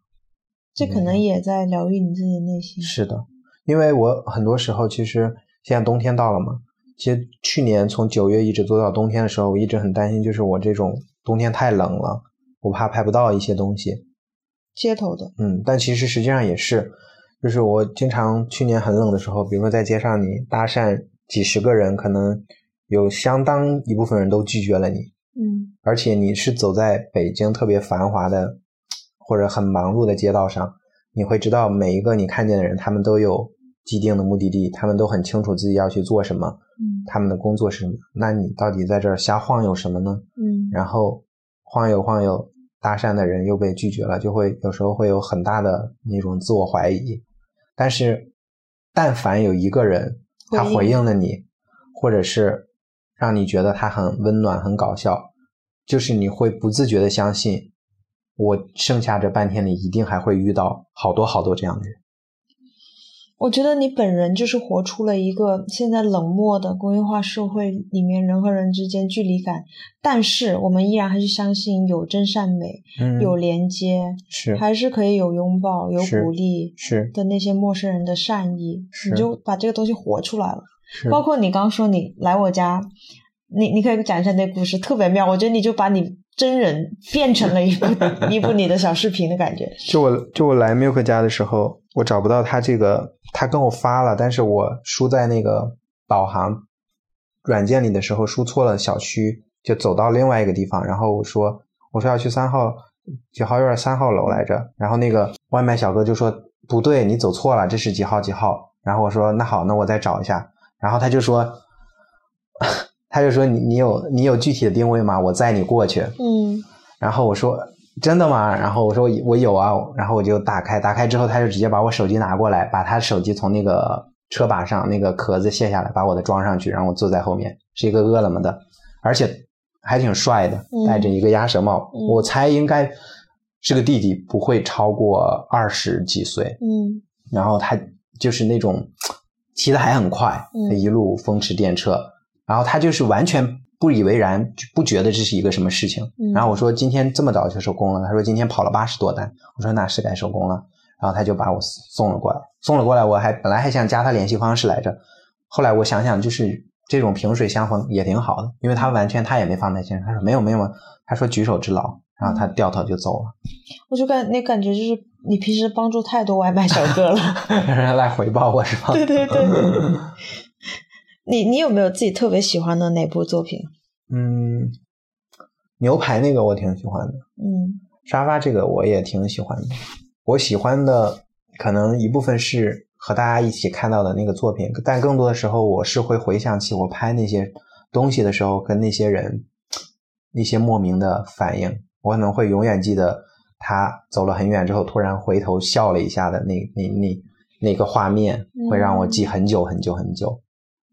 [0.76, 2.82] 这可能也在疗愈你自己的内心。
[2.82, 3.26] 是的，
[3.70, 6.54] 因为我很多时候其实现在冬天到了嘛，
[6.98, 10.92] 其实去年从九月一直做到冬天的时候，我一直很担心，就是我这种
[11.24, 12.20] 冬天太冷了，
[12.62, 14.08] 我怕拍不到一些东西。
[14.74, 16.92] 街头的，嗯，但其实实际上也是，
[17.44, 22.44] 就是我经常去年很冷的时候，比如说在街上你搭讪几十个人，可能
[22.88, 24.98] 有相当一部分人都拒绝了你，
[25.40, 28.58] 嗯而且你是走在北京特别繁华的
[29.20, 30.74] 或者很忙碌的街道上，
[31.14, 33.52] 你会知道每一个你看见的人，他们都有
[33.89, 36.47] 既定的目的地，他们都很清楚自己要去做什么，
[36.80, 37.93] 嗯他们的工作是什么。
[38.13, 40.12] 那你到底在这儿瞎晃悠什么呢？
[40.38, 41.23] 嗯然后
[41.63, 47.19] 晃悠晃悠，搭讪的人又被拒绝了，就会有时候会有很大的那种自我怀疑。
[47.75, 48.32] 但是，
[48.93, 50.19] 但凡有一个人
[50.52, 51.45] 他回应回应了你，
[51.95, 52.67] 或者是
[53.15, 55.19] 让你觉得他很温暖、很搞笑，
[55.88, 57.60] 就是你会不自觉的相信，
[58.38, 61.97] 我剩下这半天里一定还会遇到好多好多这样的人。
[63.39, 69.63] 我觉得你本人就是活出了一个现在冷漠的工业化社会里面人和人之间距离感，
[70.02, 80.62] 但是我们依然还是相信有真善美，嗯有连接，是还是可以有拥抱、有鼓励是的那些陌生人的善意，你就把这个东西活出来了。
[80.91, 82.82] 是包括你刚说你来我家，
[83.56, 85.25] 你你可以讲一下那故事，特别妙。
[85.25, 87.86] 我觉得你就把你真人变成了一部
[88.30, 89.71] 一部你的小视频的感觉。
[89.88, 95.76] 就我就我来 Milk 家的时候，我找不到他这个，他跟我发了，但是我输在那个
[96.08, 96.64] 导航
[97.44, 102.74] 软件里的时候输错了小区，就走到另外一个地方，然后我说我说要去三号
[103.32, 106.34] 几号院三号楼来着，然后那个外卖小哥就说
[106.68, 111.48] 不对，你走错了，这是几号几号，然后我说那好，那我再找一下，然后他就说。
[113.12, 115.20] 他就说你你有你有具体的定位吗？
[115.20, 116.02] 我载你过去。
[116.20, 116.62] 嗯
[117.00, 117.58] 然后我说
[118.02, 118.56] 真的吗？
[118.56, 128.58] 然后我说我有啊，然后我就打开，打开之后他就直接把我手机拿过来，把他手机从那个车把上那个壳子卸下来，把我的装上去，然后我坐在后面，是一个饿了么的，
[129.02, 129.30] 而且
[129.82, 132.90] 还挺帅的，嗯戴着一个鸭舌帽，嗯我猜应该
[133.62, 136.58] 是个弟弟，不会超过二十几岁。
[136.62, 137.78] 嗯然后他
[138.20, 138.88] 就是那种
[139.56, 141.98] 骑的还很快，嗯他一路风驰电掣，
[142.46, 143.46] 然后他就是完全
[143.80, 146.04] 不以为然，不觉得这是一个什么事情。
[146.18, 150.62] 嗯然后我说今天这么早就收工了，他说今天跑了八十多单，我说那是该收工了，
[151.02, 154.96] 然后他就把我送了过来，送了过来，我还本来还想加他联系方式来着，
[155.48, 160.70] 后来我想想就是这种萍水相逢也挺好的，因为他完全他也没放在心上，他说没有没有，
[161.06, 163.34] 他说举手之劳，然后他掉头就走了，
[163.89, 167.20] 我就感那感觉就是你平时帮助太多外卖小哥了。
[167.68, 168.94] 让人来回报我是吧？
[168.94, 169.39] 对 对对。
[171.30, 173.60] 你你有没有自己特别喜欢的哪部作品？
[174.12, 174.72] 嗯，
[175.78, 179.68] 牛排那个我挺喜欢的，嗯沙发这个我也挺喜欢的。
[180.26, 181.20] 我喜欢的
[181.60, 187.54] 可能一部分是和大家一起看到的那个作品，但更多的时候我是会回想起我拍那些
[187.92, 189.46] 东西的时候，跟那些人
[190.34, 193.24] 一些莫名的反应，我可能会永远记得
[193.60, 197.24] 他走了很远之后突然回头笑了一下的那那那
[197.62, 200.42] 那个画面，会让我记很久很久很久。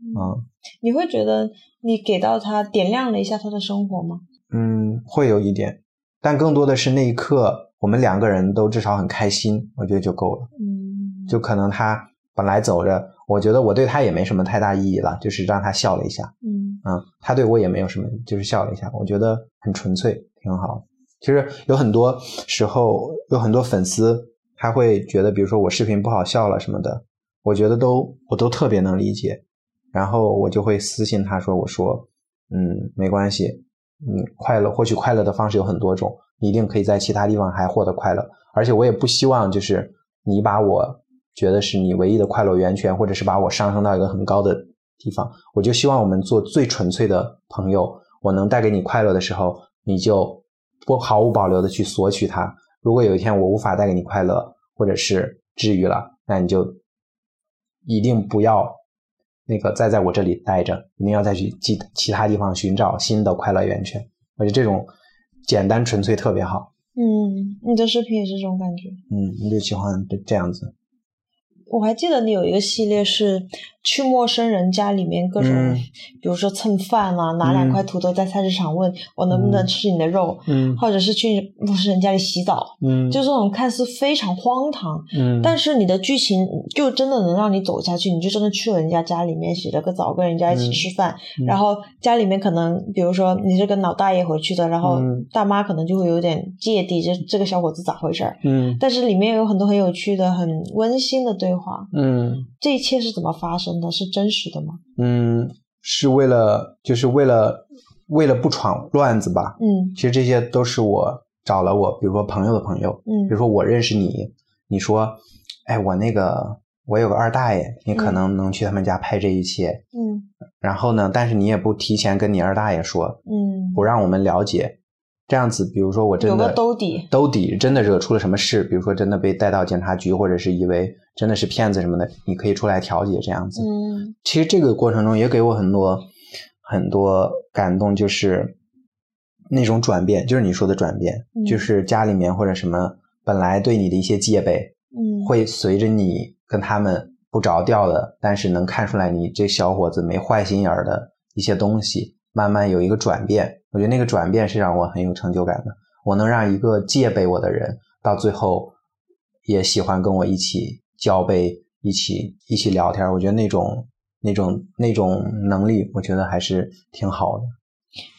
[0.01, 0.45] 嗯。
[0.83, 1.51] 你会觉得
[1.83, 4.21] 你给到他点亮了一下他的生活吗？
[4.53, 5.83] 嗯，会有一点，
[6.21, 10.49] 但更多的是那一刻我们两个人都至少很开心，我觉得就够了。
[10.61, 11.27] 嗯。
[11.29, 12.01] 就可能他
[12.35, 16.79] 本来走着，我觉得我对他也没什么太大意义了，就是让他笑了一下，嗯。
[16.85, 20.85] 嗯，他对我也没有什么，就是笑了一下，我觉得很纯粹，挺好。
[21.21, 24.23] 其实有很多时候，有很多粉丝
[24.55, 27.05] 他会觉得，比如说我视频不好笑了什么的，
[27.43, 29.43] 我觉得都我都特别能理解，
[29.97, 32.07] 然后我就会私信他说，我说，
[32.51, 33.47] 嗯，没关系，
[34.07, 39.91] 嗯，快乐获取快乐的方式有很多种，你一定可以在其他地方还获得快乐，而且我也不希望就是
[40.23, 40.85] 你把我
[41.35, 44.55] 觉得是你唯一的快乐源泉，或者是把我上升到一个很高的
[44.99, 47.91] 地方，我就希望我们做最纯粹的朋友。
[48.21, 50.45] 我能带给你快乐的时候，你就
[50.87, 52.55] 不毫无保留的去索取它。
[52.83, 56.67] 如果有一天我无法带给你快乐，或者是治愈了，那你就
[57.87, 58.71] 一定不要
[59.47, 64.05] 那个再在我这里待着，一定要再去其其他地方寻找新的快乐源泉。
[64.37, 64.87] 我觉得这种
[65.47, 66.73] 简单纯粹特别好。
[66.95, 68.89] 嗯，你的视频也是这种感觉。
[69.11, 70.75] 嗯，我就喜欢这这样子。
[71.67, 73.47] 我还记得你有一个系列是
[73.87, 75.79] 去陌生人家里面各种，嗯。
[76.21, 80.77] 比如说蹭饭啊，拿两块土豆在菜市场问我能不能吃你的肉，嗯。
[80.77, 83.09] 或者是去陌生人家里洗澡，嗯。
[83.09, 85.41] 就这种看似非常荒唐，嗯。
[85.41, 86.45] 但是你的剧情
[86.75, 91.47] 就真的能让你走下去，你就真的去了人家家里面洗了个澡，跟人家一起嗯吃饭，嗯。
[91.47, 95.25] 然后家里面可能比如说你是跟老大爷回去的，然后嗯。
[95.33, 98.37] 大妈可能就会有点芥蒂，这这个小伙子咋回事儿？
[98.43, 98.77] 嗯。
[98.81, 101.87] 但是里面有很多很有趣的、很温馨的对话。
[101.93, 102.35] 嗯。
[102.59, 103.91] 这一切是怎么发生的？
[103.91, 104.75] 是真实的吗？
[104.99, 107.67] 嗯，是为了就是为了
[108.09, 109.57] 为了不闯乱子吧。
[109.61, 114.33] 嗯其实这些都是我找了我，比如说朋友的朋友，嗯比如说我认识你，
[114.69, 115.17] 你说，
[115.67, 120.23] 哎，我那个我有个二大爷，你可嗯能能去他们家拍这一切，嗯
[120.61, 124.79] 然后呢，但是你也不提前跟你二大爷说，嗯，不让我们了解，
[125.29, 133.63] 这样子，比如说我真的有个兜底兜底真的惹出了什么事，比如说真的被带到警察局，或者是以为真的是骗子什么的，你可以出来调解这样子。
[133.63, 135.99] 嗯其实这个过程中也给我很多
[136.63, 138.57] 很多感动，就是
[139.51, 153.63] 那种转变，就是你说的转变，嗯就是家里面或者什么本来对你的一些戒备，嗯会随着你跟他们不着调的，但是能看出来你这小伙子没坏心眼儿的一些东西，慢慢有一个转变。
[153.71, 155.75] 我觉得那个转变是让我很有成就感的。
[156.05, 158.75] 我能让一个戒备我的人，到最后
[159.47, 163.11] 也喜欢跟我一起交杯，一起一起聊天。
[163.11, 163.89] 我觉得那种
[164.21, 167.45] 那种那种能力，我觉得还是挺好的。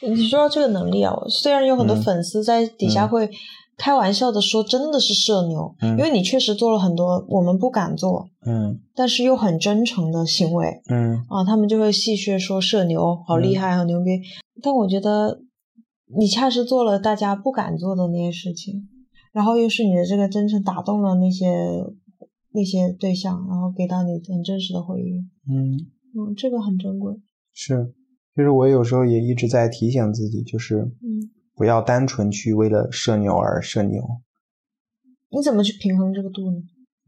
[0.07, 3.29] 你说到这个能力啊，虽然有很多嗯粉丝在底下嗯会
[3.77, 5.91] 开玩笑的说，真的是社牛，嗯。
[5.97, 8.79] 因为你确实做了很多我们不敢做，嗯。
[8.95, 10.81] 但是又很真诚的行为。
[10.89, 11.23] 嗯。
[11.29, 14.19] 啊，他们就会戏谑说社牛好厉害，好牛逼。
[14.61, 15.41] 但我觉得
[16.17, 18.87] 你恰是做了大家不敢做的那些事情，
[19.31, 21.47] 然后又是你的这个真诚打动了那些
[22.53, 25.77] 那些对象，然后给到你很真实的回应，嗯，
[26.15, 27.13] 嗯，这个很珍贵，
[27.53, 27.93] 是。
[28.33, 34.21] 其实我有时候也一直在提醒自己，就是嗯，不要单纯去为了社牛而社牛。
[35.29, 36.57] 你怎么去平衡这个度呢？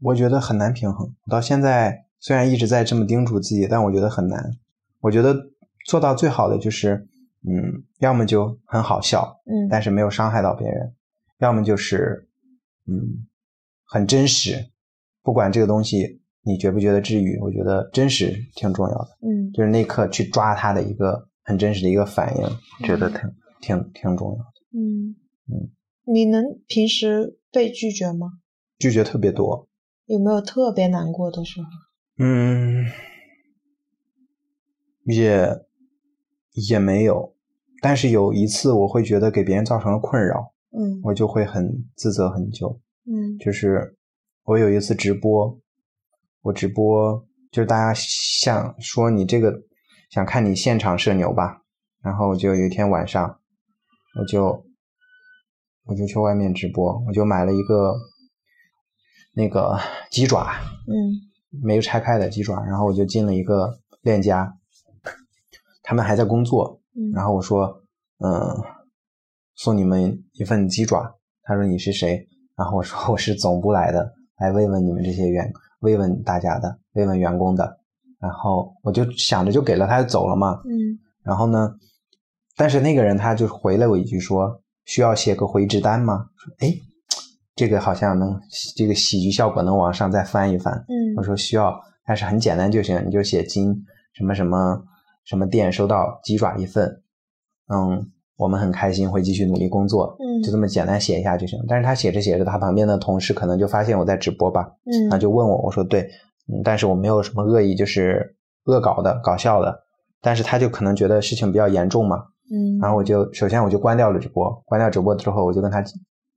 [0.02, 1.14] 我觉得很难平衡。
[1.24, 4.58] 我到现在虽然一直在这么叮嘱自己，但我觉得很难。
[5.00, 5.34] 我觉得
[5.86, 7.06] 做到最好的就是，
[7.46, 10.88] 嗯，要么就很好笑，嗯但是没有伤害到别人；
[11.38, 12.28] 要么就是，
[12.86, 13.26] 嗯，
[13.86, 14.70] 很真实。
[15.22, 19.08] 不管这个东西你觉不觉得治愈，我觉得真实挺重要的。
[19.22, 23.20] 嗯就是那刻去抓他的一个很真实的一个反应，觉得挺
[23.60, 24.54] 挺挺重要的。
[24.72, 25.16] 嗯
[25.48, 25.70] 嗯，
[26.04, 28.32] 你能平时被拒绝吗？
[28.78, 29.68] 拒绝特别多，
[30.06, 31.68] 有没有特别难过的时候？
[32.18, 32.86] 嗯，
[35.04, 35.48] 也
[36.52, 37.34] 也没有，
[37.82, 42.80] 但是有一次我会觉得给别人造成了困扰，嗯我就会很自责很久。
[43.06, 43.96] 嗯就是
[44.44, 45.58] 我有一次直播，
[46.42, 49.62] 我直播就是大家想说你这个
[50.10, 51.62] 想看你现场社牛吧，
[52.02, 53.39] 然后就有一天晚上，
[54.18, 54.64] 我就
[55.84, 57.94] 我就去外面直播，我就买了一个
[59.34, 59.78] 那个
[60.10, 60.52] 鸡爪，
[60.88, 60.94] 嗯
[61.62, 64.52] 没有拆开的鸡爪，然后我就进了一个链家，
[65.82, 67.82] 他们还在工作，嗯然后我说，
[68.18, 68.30] 嗯，
[69.56, 71.16] 送你们一份鸡爪。
[71.42, 72.28] 他说你是谁？
[72.56, 77.78] 然后我说我是总部来的，来慰问你们这些员，慰问大家的，慰问员工的。
[78.20, 80.60] 然后我就想着就给了他就走了嘛。
[80.66, 81.74] 嗯然后呢，
[82.60, 86.26] 但是那个人他就回了我一句说，需要写个回执单吗？
[86.36, 86.74] 说哎，
[87.56, 88.38] 这个好像能
[88.76, 90.74] 这个喜剧效果能往上再翻一翻。
[90.86, 91.74] 嗯我说需要，
[92.06, 93.74] 但是很简单就行，你就写金
[94.12, 94.78] 什么什么
[95.24, 97.02] 什么店收到鸡爪一份，
[97.72, 101.58] 嗯，我们很开心，会继续努力工作，嗯就这么简单写一下就行。
[101.66, 106.02] 但是他写着写着，他旁边的同事可能就发现我在直播吧，嗯他就问我，我说对，
[106.52, 109.82] 嗯，但是我没有什么恶意，就是恶搞的、搞笑的，
[110.20, 115.82] 但是他就可能觉得事情比较严重嘛，嗯，然后我就首先我就关掉了直播，关掉直播之后，我就跟他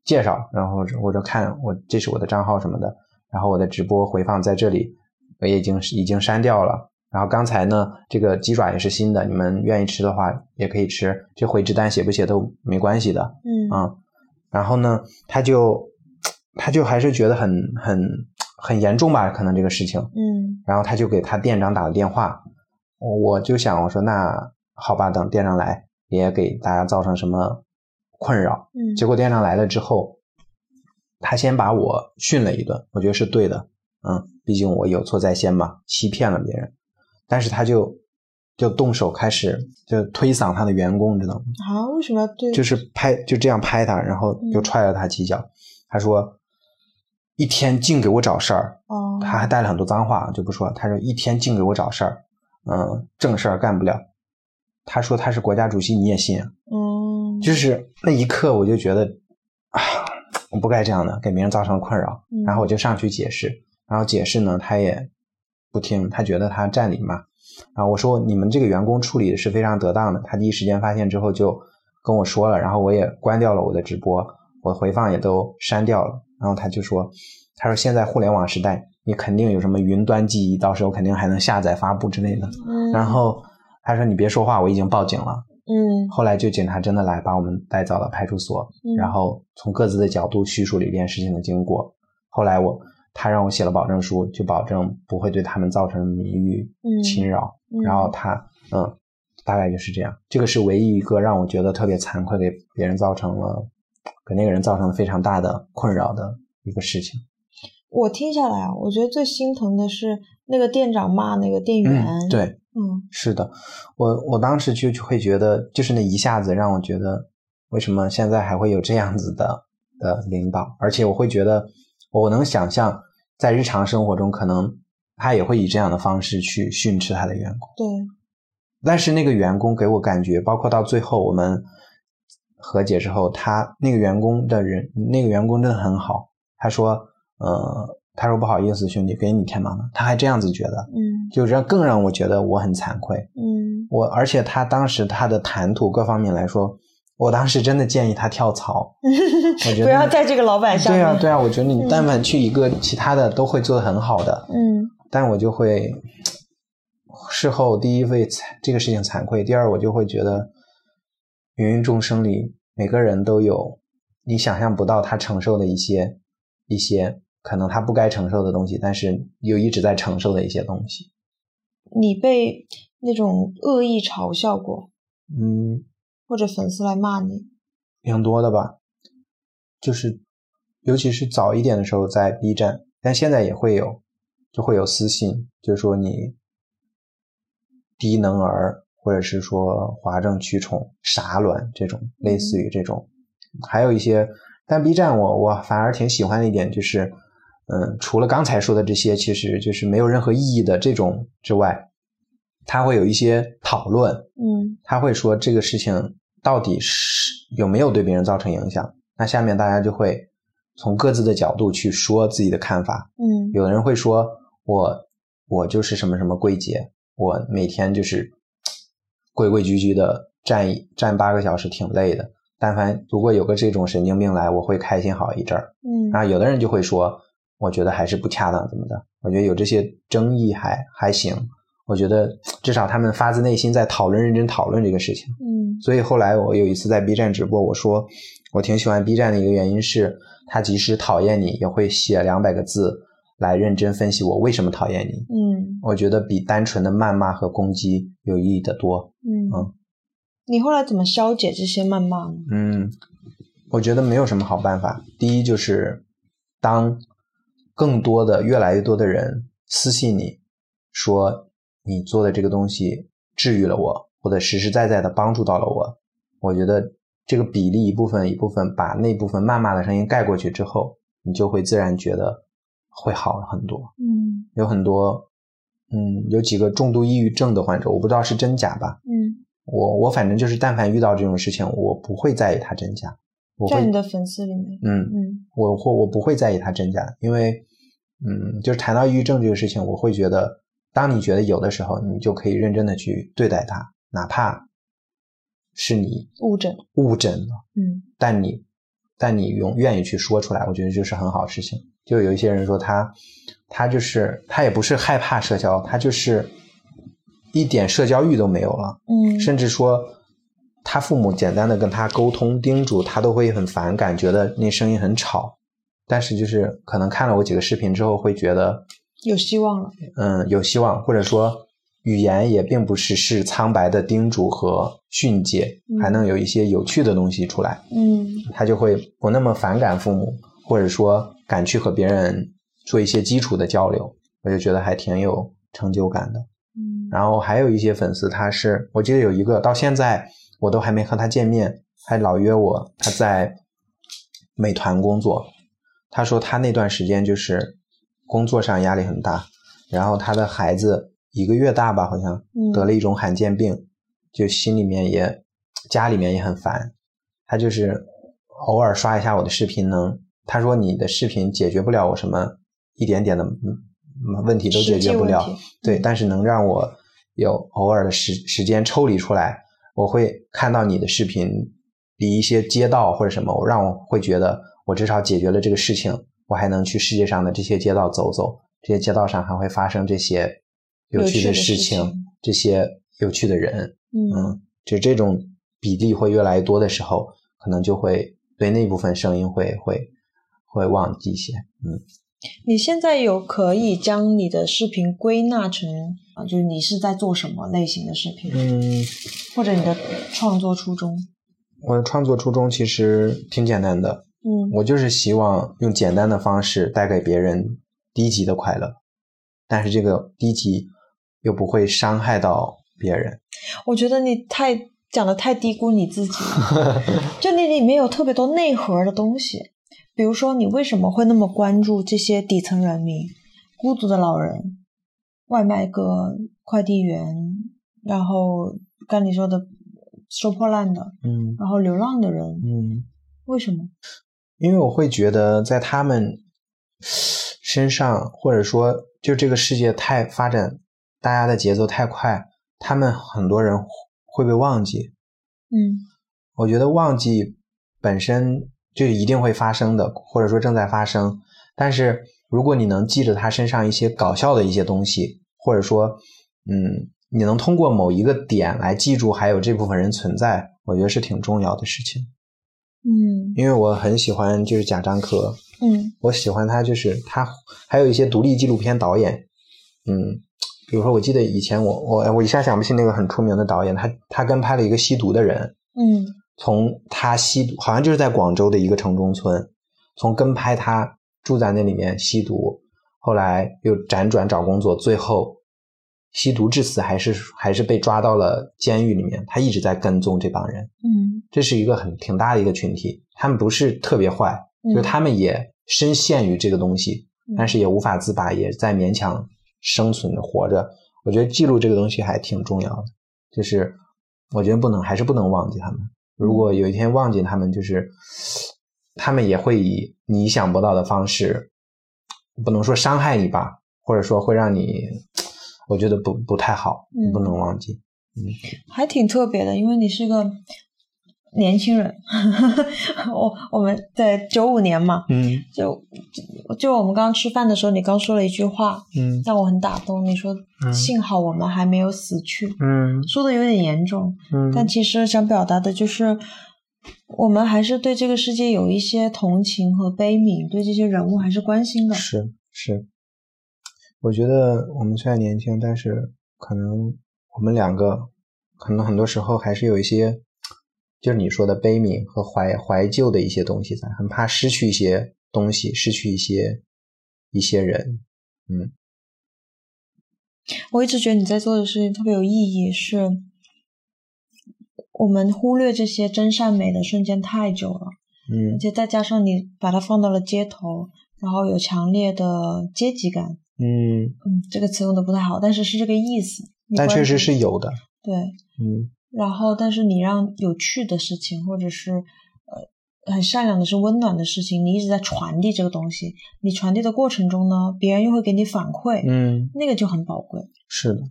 [0.05, 2.95] 介绍，然后我就看我这是我的账号什么的，
[3.31, 4.95] 然后我的直播回放在这里，
[5.39, 6.89] 我也已经已经删掉了。
[7.09, 13.95] 然后刚才呢，这个鸡爪也是新的，你们愿意吃的话也可以吃，这回执单写不写都没关系的，嗯啊。
[14.49, 15.79] 然后呢，他就
[16.55, 18.01] 他就还是觉得很很
[18.57, 22.43] 很严重吧，可能这个事情，嗯然后他就给他店长打了电话，
[22.97, 25.85] 我我就想我说那好吧，等店长来
[26.17, 27.63] 也给大家造成什么
[28.19, 28.69] 困扰。
[28.73, 30.19] 嗯结果店长来了之后，
[31.19, 33.67] 他先把我训了一顿，我觉得是对的，
[34.07, 36.73] 嗯，毕竟我有错在先嘛，欺骗了别人。
[37.27, 37.97] 但是他就
[38.55, 41.45] 就动手开始就推搡他的员工，知道吗？
[41.67, 42.51] 啊，为什么要对？
[42.51, 45.49] 就是拍就这样拍他，然后就踹了他几脚。
[45.87, 46.39] 他说
[47.35, 50.69] 一天净给我找事儿，哦，他还带了很多脏话，就不说。
[50.71, 52.25] 他说一天净给我找事儿，
[52.65, 53.99] 嗯，正事儿干不了。
[54.85, 56.47] 他说他是国家主席，你也信啊？
[56.71, 59.05] 嗯，就是那一刻，我就觉得
[59.69, 59.79] 啊，
[60.51, 62.23] 我不该这样的，给别人造成困扰。
[62.31, 63.49] 嗯然后我就上去解释，
[63.87, 65.09] 然后解释呢，他也
[65.71, 67.23] 不听，他觉得他占理嘛。
[67.75, 71.57] 然后我说你们这个员工处理的是非常得当的，他第一时间发现之后就
[72.03, 74.25] 跟我说了，然后我也关掉了我的直播，
[74.61, 76.21] 我回放也都删掉了。
[76.39, 77.09] 然后他就说，
[77.55, 82.49] 他说现在互联网时代，你肯定有什么云端记忆，到时候肯定还能下载发布之类的。
[82.67, 83.41] 嗯然后
[83.83, 85.43] 他说你别说话，我已经报警了。
[85.65, 91.93] 嗯后来就警察真的来把我们带到了派出所，嗯然后从各自的角度叙述了一遍事情的经过。
[92.29, 92.79] 后来我
[93.13, 97.55] 他让我写了保证书，就保证不会对他们造成名誉嗯侵扰。
[97.71, 98.33] 嗯然后他
[98.71, 98.97] 嗯，
[99.45, 100.13] 大概就是这样。
[100.27, 103.65] 这个是唯一一个让我觉得特别惭愧，给别人造成了
[104.25, 107.19] 给那个人造成了非常大的困扰的一个事情。
[107.89, 113.49] 我听下来啊，我觉得最心疼的是那个店长骂那个店员，嗯，，对，嗯是的，
[113.95, 117.29] 我我当时就就会觉得，就是那一下子让我觉得，
[117.69, 119.65] 为什么现在还会有这样子的
[119.99, 120.75] 的领导？
[120.79, 121.67] 而且我会觉得，
[122.11, 123.01] 我能想象，
[123.37, 124.75] 在日常生活中，可能
[125.15, 127.69] 他也会以这样的方式去训斥他的员工。
[127.77, 127.87] 对，
[128.83, 131.63] 但是那个员工给我感觉，包括到最后我们
[132.57, 136.31] 和解之后，他那个员工的人，那个员工真的很好。
[136.57, 136.99] 他说，
[137.37, 139.79] 呃，他说不好意思，兄弟，给你添麻烦。
[139.93, 143.17] 他还这样子觉得，嗯就让更让我觉得我很惭愧。
[143.35, 146.77] 嗯我而且他当时他的谈吐各方面来说，
[147.17, 148.95] 我当时真的建议他跳槽。
[149.01, 155.91] 我觉得不要在这个老板下面，对啊对啊，我觉得你嗯但凡去一个其他的都会做的很好的，嗯但我就会
[157.29, 158.27] 事后第一为
[158.61, 160.49] 这个事情惭愧，第二我就会觉得
[161.57, 163.79] 芸芸众生里每个人都有
[164.23, 166.17] 你想象不到他承受的一些
[166.67, 171.11] 一些可能他不该承受的东西，但是又一直在承受的一些东西。
[171.95, 172.65] 你被
[172.99, 174.89] 那种恶意嘲笑过，
[175.29, 175.85] 嗯，
[176.27, 177.45] 或者粉丝来骂你，
[178.01, 178.79] 挺多的吧，
[179.79, 180.19] 就是
[180.81, 184.01] 尤其是早一点的时候在 B 站，但现在也会有，
[184.51, 186.35] 就会有私信，就是说你
[187.97, 193.07] 低能儿，或者是说哗众取宠、傻卵这种，类似于这种，
[193.69, 194.27] 还有一些，
[194.65, 197.13] 但 B 站我我反而挺喜欢的一点就是，
[197.67, 201.89] 嗯，除了刚才说的这些，其实就是没有任何意义的这种之外，
[202.65, 208.93] 他会有一些讨论，嗯他会说这个事情到底是有没有对别人造成影响。
[209.17, 210.19] 那下面大家就会
[210.75, 213.11] 从各自的角度去说自己的看法。
[213.17, 214.27] 嗯有的人会说
[214.65, 214.97] 我
[215.47, 218.31] 我就是什么什么柜姐，我每天就是
[219.33, 222.31] 规规矩矩的站一站八个小时，挺累的。
[222.59, 225.73] 但凡如果有个这种神经病来，我会开心好一阵儿。
[225.83, 227.19] 嗯啊，有的人就会说，
[227.63, 228.95] 我觉得还是不恰当，怎么的？
[229.21, 231.33] 我觉得有这些争议还还行。
[231.85, 232.29] 我觉得
[232.61, 235.27] 至少他们发自内心在讨论、认真讨论这个事情。
[235.39, 238.05] 嗯所以后来我有一次在 B 站直播，我说
[238.53, 242.93] 我挺喜欢 B 站的一个原因是，他即使讨厌你，也会写两百个字
[243.37, 245.13] 来认真分析我为什么讨厌你。
[245.33, 249.13] 嗯我觉得比单纯的谩骂和攻击有意义的多。
[249.25, 249.73] 嗯嗯
[250.45, 252.35] 你后来怎么消解这些谩骂呢？
[252.51, 252.91] 嗯，
[253.71, 255.01] 我觉得没有什么好办法。
[255.17, 256.03] 第一就是，
[256.61, 256.97] 当
[257.75, 260.39] 更多的、越来越多的人私信你
[260.91, 261.49] 说
[261.83, 265.97] 你做的这个东西治愈了我，或者实实在在的帮助到了我，
[266.39, 266.93] 我觉得
[267.25, 272.45] 这个比例一部分一部分把那部分谩骂的声音盖过去之后，你就会自然觉得
[272.89, 273.79] 会好很多。
[273.97, 275.31] 嗯有很多，
[275.91, 278.99] 嗯，有几个重度抑郁症的患者，我不知道是真假吧。
[279.05, 279.33] 嗯，
[279.65, 283.17] 我我反正就是，但凡遇到这种事情，我不会在意它真假。
[283.57, 287.65] 我会在你的粉丝里面，嗯，嗯我或我不会在意它真假，因为
[288.25, 290.61] 嗯，就是谈到抑郁症这个事情，我会觉得，
[290.93, 294.67] 当你觉得有的时候，你就可以认真的去对待它，哪怕
[295.75, 298.63] 是你误诊，误诊了，嗯但你
[299.17, 301.79] 但你用愿意去说出来，我觉得就是很好的事情。
[302.05, 303.13] 就有一些人说他
[303.69, 306.45] 他就是他也不是害怕社交，他就是
[307.53, 308.99] 一点社交欲都没有了。
[309.07, 310.03] 嗯甚至说
[310.83, 315.57] 他父母简单的跟他沟通叮嘱，他都会很反感，觉得那声音很吵。
[316.05, 318.85] 但是就是可能看了我几个视频之后，会觉得
[319.23, 321.55] 有希望了，嗯有希望，或者说
[322.03, 327.79] 语言也并不是是苍白的叮嘱和训诫，嗯还能有一些有趣的东西出来。
[327.95, 330.33] 嗯他就会不那么反感父母，
[330.65, 332.51] 或者说敢去和别人
[332.85, 334.13] 做一些基础的交流，
[334.43, 336.39] 我就觉得还挺有成就感的。
[336.77, 340.27] 嗯然后还有一些粉丝，他是我记得有一个到现在
[340.63, 342.93] 我都还没和他见面，还老约我。
[342.97, 343.53] 他在
[344.55, 345.45] 美团工作，
[346.09, 347.77] 他说他那段时间就是
[348.25, 349.45] 工作上压力很大，
[349.89, 353.87] 然后他的孩子一个月大吧，好像嗯得了一种罕见病，
[354.31, 355.43] 就心里面也
[355.89, 356.93] 家里面也很烦。
[357.45, 358.05] 他就是
[358.67, 362.57] 偶尔刷一下我的视频能，他说你的视频解决不了我什么
[362.95, 363.59] 一点点的嗯
[364.25, 365.45] 嗯问题都解决不了
[365.81, 366.89] 对，但是能让我
[367.33, 369.62] 有偶尔的时时间抽离出来，
[369.93, 371.49] 我会看到你的视频
[372.17, 380.61] 离一些街道或者什么，我让我会觉得我至少解决了这个事情，我还能去世界上的这些街道走走，这些街道上还会发生这些
[381.09, 382.87] 有趣的事事情，情这些
[383.19, 385.39] 有趣的人，嗯嗯，就这种
[385.79, 387.27] 比例会越来越多的时候，
[387.59, 390.09] 可能就会对那部分声音会会
[390.65, 391.53] 会忘记一些，
[391.85, 392.01] 嗯。
[392.65, 395.89] 你现在有可以将你的视频归纳成
[396.35, 399.03] 啊，就是你是在做什么类型的视频，嗯，
[399.55, 399.95] 或者你的
[400.31, 401.17] 创作初衷？
[401.81, 407.77] 我的创作初衷其实挺简单的，嗯我就是希望用简单的方式带给别人
[408.13, 408.93] 低级的快乐，
[409.67, 410.87] 但是这个低级
[411.41, 413.39] 又不会伤害到别人。
[413.85, 417.03] 我觉得你太讲的太低估你自己了，
[417.39, 419.59] 就你里面有特别多内核的东西，
[420.15, 423.27] 比如说你为什么会那么关注这些底层人民、
[423.77, 424.85] 孤独的老人、
[425.47, 427.35] 外卖哥、快递员，
[428.03, 428.75] 然后
[429.07, 429.67] 刚你说的
[430.29, 433.03] 收破烂的，嗯然后流浪的人，嗯，
[433.45, 433.89] 为什么？
[434.57, 436.37] 因为我会觉得在他们
[437.01, 440.79] 身上，或者说就这个世界太发展，
[441.19, 442.45] 大家的节奏太快，
[442.79, 443.77] 他们很多人
[444.25, 445.13] 会被忘记。
[445.69, 445.97] 嗯
[446.55, 447.57] 我觉得忘记
[447.99, 451.41] 本身就一定会发生的，或者说正在发生。
[451.75, 456.17] 但是如果你能记着他身上一些搞笑的一些东西，或者说，
[456.69, 462.21] 嗯，你能通过某一个点来记住还有这部分人存在，我觉得是挺重要的事情。
[463.05, 467.45] 嗯因为我很喜欢就是贾樟柯，嗯我喜欢他就是他
[467.89, 469.33] 还有一些独立纪录片导演，
[470.05, 470.39] 嗯，
[470.87, 476.25] 比如说我记得以前我我我一下想不起那个很出名的导演，他他跟拍了一个吸毒的人，嗯
[476.57, 479.69] 从他吸毒，好像就是在广州的一个城中村，
[480.17, 482.81] 从跟拍他住在那里面吸毒，
[483.19, 485.57] 后来又辗转找工作，最后
[486.31, 489.43] 吸毒致死，还是还是被抓到了监狱里面。
[489.47, 499.47] 他一直在跟踪这帮人，嗯这是一个很挺大的一个群体，他们不是特别坏，嗯就是他们也深陷于这个东西，嗯但是也无法自拔，也在勉强
[499.81, 500.87] 生存着活着。
[501.25, 503.03] 我觉得记录这个东西还挺重要的，
[503.51, 503.95] 就是
[504.51, 505.99] 我觉得不能还是不能忘记他们。
[506.35, 508.09] 如果有一天忘记他们，就是
[509.15, 511.71] 他们也会以你想不到的方式，
[512.63, 515.09] 不能说伤害你吧，或者说会让你，
[515.87, 518.01] 我觉得不不太好，嗯不能忘记。
[518.35, 518.49] 嗯
[518.89, 520.51] 还挺特别的，因为你是个
[521.55, 522.13] 年轻人。
[523.33, 526.03] 我我们在九五年嘛，嗯就
[526.67, 530.25] 就就我们刚刚吃饭的时候，你刚说了一句话，嗯让我很打动。
[530.25, 536.37] 你说嗯幸好我们还没有死去，嗯说的有点严重，嗯但其实想表达的就是。
[537.35, 542.15] 我们还是对这个世界有一些同情和悲悯，对这些人物还是关心的。
[542.15, 543.07] 是是，
[544.21, 547.13] 我觉得我们虽然年轻，但是可能
[547.57, 548.29] 我们两个
[548.77, 550.39] 可能很多时候还是有一些，
[551.23, 556.81] 就是你说的悲悯和怀怀旧的一些东西在，很怕失去一些东西，失去一些
[557.51, 558.19] 一些人。
[558.67, 558.91] 嗯
[560.91, 563.29] 我一直觉得你在做的事情特别有意义，是
[565.13, 568.07] 我们忽略这些真善美的瞬间太久了，
[568.51, 571.09] 嗯而且再加上你把它放到了街头，
[571.39, 576.63] 然后有强烈的阶级感，嗯，嗯，这个词用的不太好，但是是这个意思。
[576.95, 577.89] 但确实是有的。
[578.21, 590.61] 对，嗯然后但是你让有趣的事情，或者是呃很善良的是温暖的事情，你一直在传递这个东西，你传递的过程中呢，别人又会给你反馈，嗯，那个就很宝贵。
[590.87, 591.21] 是的。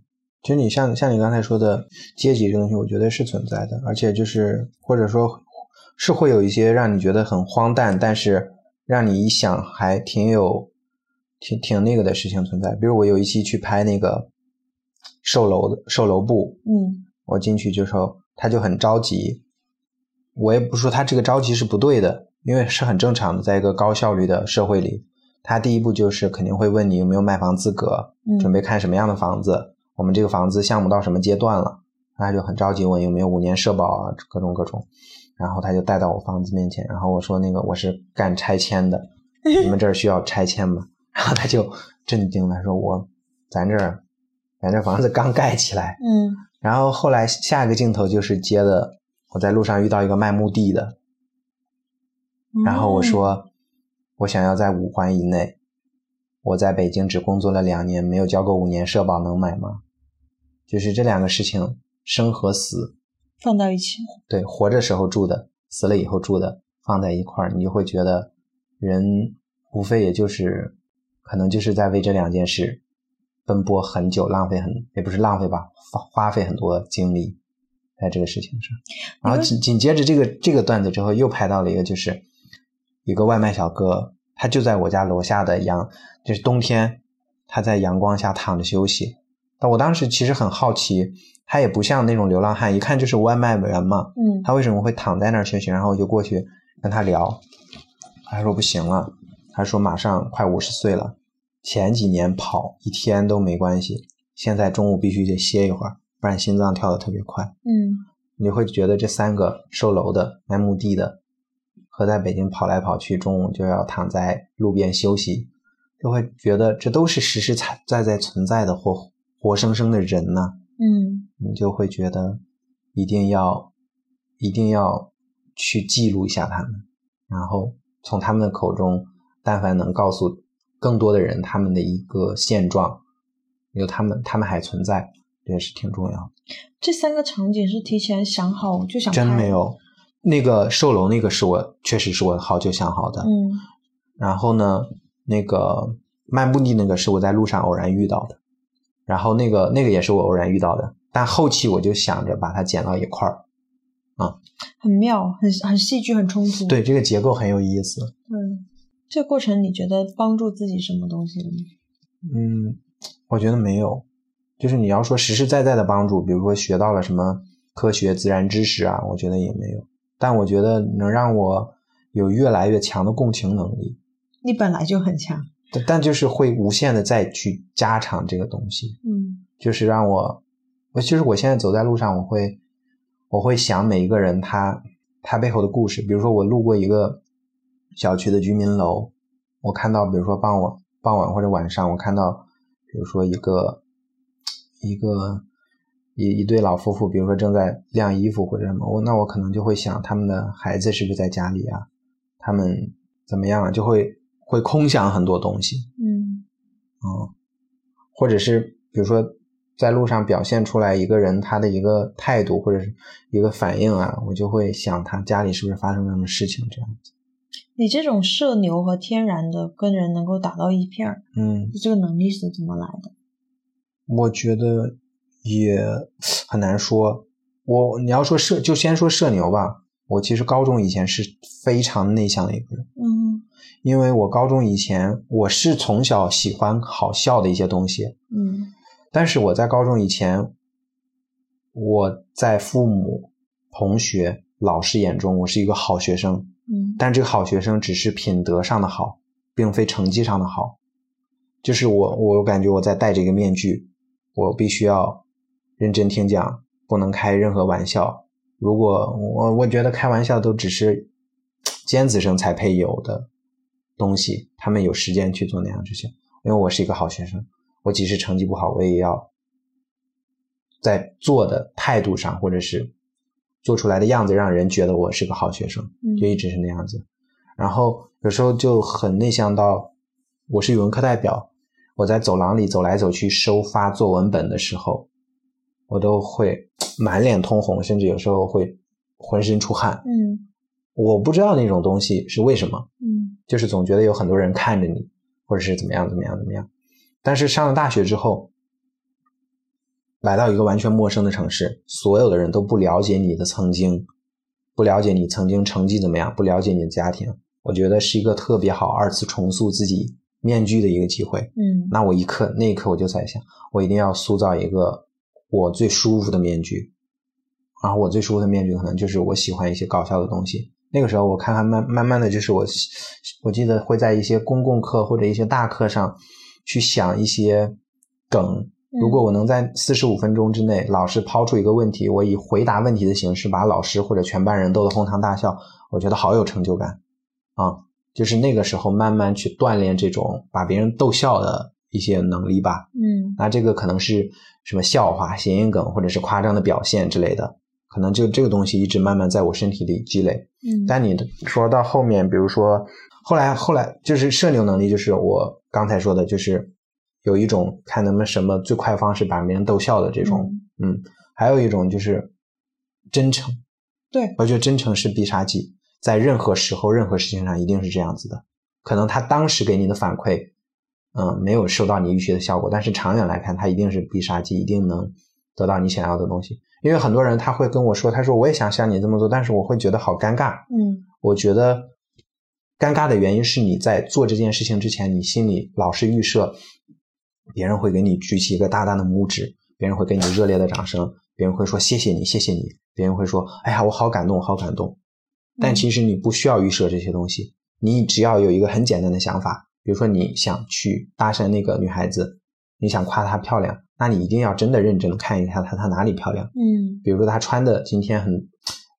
[0.41, 1.87] 其实你像像你刚才说的
[2.17, 5.41] 阶级这个东西，我觉得是存在的，而且就是或者说
[5.95, 8.51] 是会有一些让你觉得很荒诞，但是
[8.85, 10.69] 让你一想还挺有
[11.39, 12.75] 挺挺那个的事情存在。
[12.75, 14.27] 比如我有一期去拍那个
[15.21, 19.43] 售楼的售楼部，嗯我进去就说他就很着急，
[20.33, 25.05] 我也不说他这个着急是不对的，因为是很正常的，在一个高效率的社会里，
[25.41, 31.79] 他第一步就是肯定会问你有没有卖房资格，嗯准备看什么样的房子，我们这个房子项目到什么阶段了，
[32.17, 34.85] 他就很着急问有没有五年社保啊，各种各种，
[35.37, 39.09] 然后他就带到我房子面前，然后我说那个我是干拆迁的，
[39.63, 40.87] 你们这儿需要拆迁吗？
[41.13, 41.71] 然后他就
[42.05, 43.07] 镇定了，说我
[43.49, 44.03] 咱这儿
[44.59, 45.97] 咱这房子刚盖起来。
[46.03, 48.97] 嗯然后后来下一个镜头就是接的，
[49.31, 50.97] 我在路上遇到一个卖墓地的，
[52.65, 53.51] 然后我说，
[54.15, 55.57] 我想要在五环以内，
[56.41, 59.81] 我在北京只工作了两年，没有交够五年社保，能买吗？
[60.65, 62.95] 就是这两个事情，生和死，
[63.41, 63.97] 放到一起，
[64.29, 68.31] 对，活着时候住的，死了以后住的，放在一块儿，你就会觉得
[68.79, 69.35] 人
[69.73, 70.77] 无非也就是，
[71.23, 72.82] 可能就是在为这两件事
[73.45, 77.37] 奔波很久，浪费很也不是浪费吧，花花费很多精力
[77.99, 78.77] 在这个事情上。
[79.21, 82.23] 然后紧紧接着这个这个段子之后，又拍到了一个就是
[83.03, 85.89] 一个外卖小哥，他就在我家楼下的阳，
[86.23, 87.01] 就是冬天
[87.47, 89.17] 他在阳光下躺着休息。
[89.59, 91.13] 但我当时其实很好奇，
[91.45, 95.71] 他也不像那种流浪汉，一看就是外卖员嘛，嗯他为什么会躺在那儿休息？
[95.71, 96.45] 然后我就过去
[96.81, 97.39] 跟他聊，
[98.25, 99.13] 他说不行了，
[99.53, 101.15] 他说马上快五十岁了，
[101.63, 104.05] 前几年跑一天都没关系，
[104.35, 107.43] 现在中午必须得歇一会儿，不然心脏跳得特别快。
[107.63, 107.97] 嗯
[108.35, 111.21] 你会觉得这三个售楼的、卖墓地的
[111.87, 115.47] 和在北京跑来跑去，中午就要躺在路边休息，
[116.01, 122.39] 就会觉得这都是实实在在在存在的活活生生的人呐、嗯你就会觉得
[122.93, 123.71] 一定要
[124.39, 125.13] 一定要
[125.55, 126.71] 去记录一下他们，
[127.27, 129.05] 然后从他们的口中，
[129.43, 130.42] 但凡能告诉
[130.83, 132.99] 更多的人他们的一个现状，
[133.71, 135.13] 有他们他们还存在，
[135.45, 136.17] 这也是挺重要。
[136.17, 136.29] 的。
[136.81, 139.77] 这三个场景是提前想好就想真拍没有，
[140.23, 143.49] 那个售楼那个是我确实是我好久想好的，嗯。
[144.17, 144.81] 然后呢，
[145.23, 148.39] 那个卖墓地那个是我在路上偶然遇到的，
[149.05, 153.45] 然后那个那个也是我偶然遇到的，但后期我就想着把它剪到一块儿，
[154.17, 154.35] 啊。
[154.79, 156.65] 很妙，很很戏剧，很冲突。
[156.67, 158.01] 对，这个结构很有意思。
[158.29, 158.65] 嗯，
[159.13, 161.51] 这个过程你觉得帮助自己什么东西呢？
[162.33, 162.79] 嗯，
[163.27, 164.03] 我觉得没有，
[164.57, 167.43] 就是你要说实实在在的帮助，比如说学到了什么
[167.75, 169.85] 科学自然知识啊，我觉得也没有。
[170.17, 171.75] 但我觉得能让我
[172.11, 173.99] 有越来越强的共情能力，
[174.41, 175.45] 你本来就很强。
[175.71, 180.43] 但但就是会无限的再去加长这个东西，嗯就是让我，
[180.93, 182.59] 我就是我现在走在路上，我会
[183.29, 184.81] 我会想每一个人他
[185.21, 186.01] 他背后的故事。
[186.01, 187.21] 比如说我路过一个
[187.95, 189.11] 小区的居民楼，
[189.61, 192.45] 我看到比如说傍晚傍晚或者晚上，我看到
[192.91, 193.83] 比如说一个
[194.81, 195.43] 一个
[196.15, 201.87] 一一对老夫妇，比如说正在晾衣服或者什么，我那我可能就会想他们的孩子是不是在家里啊，
[202.39, 202.93] 他们
[203.27, 205.77] 怎么样啊，就会会空想很多东西。
[205.99, 206.45] 嗯
[207.03, 207.33] 嗯，
[208.13, 208.59] 或者是
[208.91, 209.23] 比如说
[209.77, 212.95] 在路上表现出来一个人他的一个态度或者是
[213.31, 217.11] 一个反应啊，我就会想他家里是不是发生了什么事情这样子。
[217.75, 223.11] 你这种社牛和天然的跟人能够打到一片儿，嗯，这个能力是怎么来的？
[224.05, 224.95] 我觉得
[225.43, 225.83] 也
[226.47, 227.25] 很难说。
[227.65, 229.83] 我你要说社，就先说社牛吧。
[230.07, 231.23] 我其实高中以前是
[231.63, 233.43] 非常内向的一个人，嗯
[233.81, 238.73] 因为我高中以前我是从小喜欢好笑的一些东西，嗯
[239.11, 240.51] 但是我在高中以前，
[241.71, 243.31] 我在父母、
[243.71, 246.47] 同学、老师眼中，我是一个好学生。
[246.67, 249.19] 嗯但这个好学生只是品德上的好，
[249.53, 250.79] 并非成绩上的好。
[251.61, 253.89] 就是我，我感觉我在戴这个面具，
[254.35, 255.25] 我必须要
[255.77, 258.25] 认真听讲，不能开任何玩笑。
[258.57, 261.09] 如果我我觉得开玩笑都只是
[261.85, 263.29] 尖子生才配有的
[263.97, 266.09] 东西，他们有时间去做那样事情。
[266.43, 267.45] 因为我是一个好学生，
[267.83, 269.31] 我即使成绩不好，我也要
[270.81, 272.93] 在做的态度上，或者是
[273.63, 277.03] 做出来的样子，让人觉得我是个好学生，嗯就一直是那样子。
[277.57, 279.91] 然后有时候就很内向到，
[280.49, 281.49] 我是语文课代表，
[281.95, 285.07] 我在走廊里走来走去收发作文本的时候，
[285.87, 288.77] 我都会满脸通红，甚至有时候会
[289.17, 290.03] 浑身出汗。
[290.05, 290.49] 嗯
[290.95, 295.09] 我不知道那种东西是为什么，嗯就是总觉得有很多人看着你，
[295.45, 296.69] 或者是怎么样怎么样怎么样。
[297.23, 298.51] 但是上了大学之后，
[300.23, 304.05] 来到一个完全陌生的城市，所有的人都不了解你的曾经，
[304.73, 307.27] 不了解你曾经成绩怎么样，不了解你的家庭，
[307.61, 311.41] 我觉得是一个特别好二次重塑自己面具的一个机会。
[311.57, 313.43] 嗯那我一刻那一刻我就在想，
[313.73, 315.07] 我一定要塑造一个
[315.49, 316.93] 我最舒服的面具。
[317.83, 320.71] 然后我最舒服的面具可能就是我喜欢一些搞笑的东西。
[320.89, 322.65] 那个时候我看看慢慢慢的就是我，
[323.43, 326.15] 我记得会在一些公共课或者一些大课上
[326.63, 327.75] 去想一些
[328.29, 328.69] 梗。
[328.99, 335.57] 如果我能在四十五分钟之内，老师抛出一个问题，我以回答问题的形式把老师或者全班人逗得哄堂大笑，
[335.89, 336.99] 我觉得好有成就感
[337.55, 337.77] 啊！
[338.13, 342.87] 就是那个时候慢慢去锻炼这种把别人逗笑的一些能力吧。
[342.93, 344.29] 嗯那这个可能是
[344.63, 347.55] 什么笑话、谐音梗，或者是夸张的表现之类的，
[347.87, 350.47] 可能就这个东西一直慢慢在我身体里积累。
[350.63, 351.17] 嗯但你
[351.47, 352.85] 说到后面，比如说
[353.23, 356.72] 后来后来就是社牛能力，就是我刚才说的，就是
[357.23, 360.51] 有一种看能不能什么最快方式把别人逗笑的这种，
[360.81, 361.01] 嗯
[361.35, 362.33] 还有一种就是
[363.11, 363.53] 真诚。
[364.11, 368.45] 对，我觉得真诚是必杀技，在任何时候、任何事情上一定是这样子的。
[368.83, 370.51] 可能他当时给你的反馈，
[371.13, 375.11] 嗯，没有收到你预期的效果，但是长远来看，他一定是必杀技，一定能
[375.55, 376.59] 得到你想要的东西。
[376.83, 380.53] 因为很多人他会跟我说，他说我也想像你这么做，但是我会觉得好尴尬。
[380.69, 381.89] 嗯我觉得
[382.77, 386.53] 尴尬的原因是你在做这件事情之前，你心里老是预设
[387.53, 392.61] 别人会给你举起一个大大的拇指，别人会给你热烈的掌声，别人会说谢谢你，谢谢你，
[392.95, 394.97] 别人会说哎呀我好感动，好感动。
[395.59, 402.39] 但其实你不需要预设这些东西，你只要有一个很简单的想法，比如说你想去搭讪那个女孩子，
[402.79, 406.45] 你想夸她漂亮，那你一定要真的认真的看一下她她哪里漂亮。
[406.47, 408.49] 嗯比如说她穿的今天很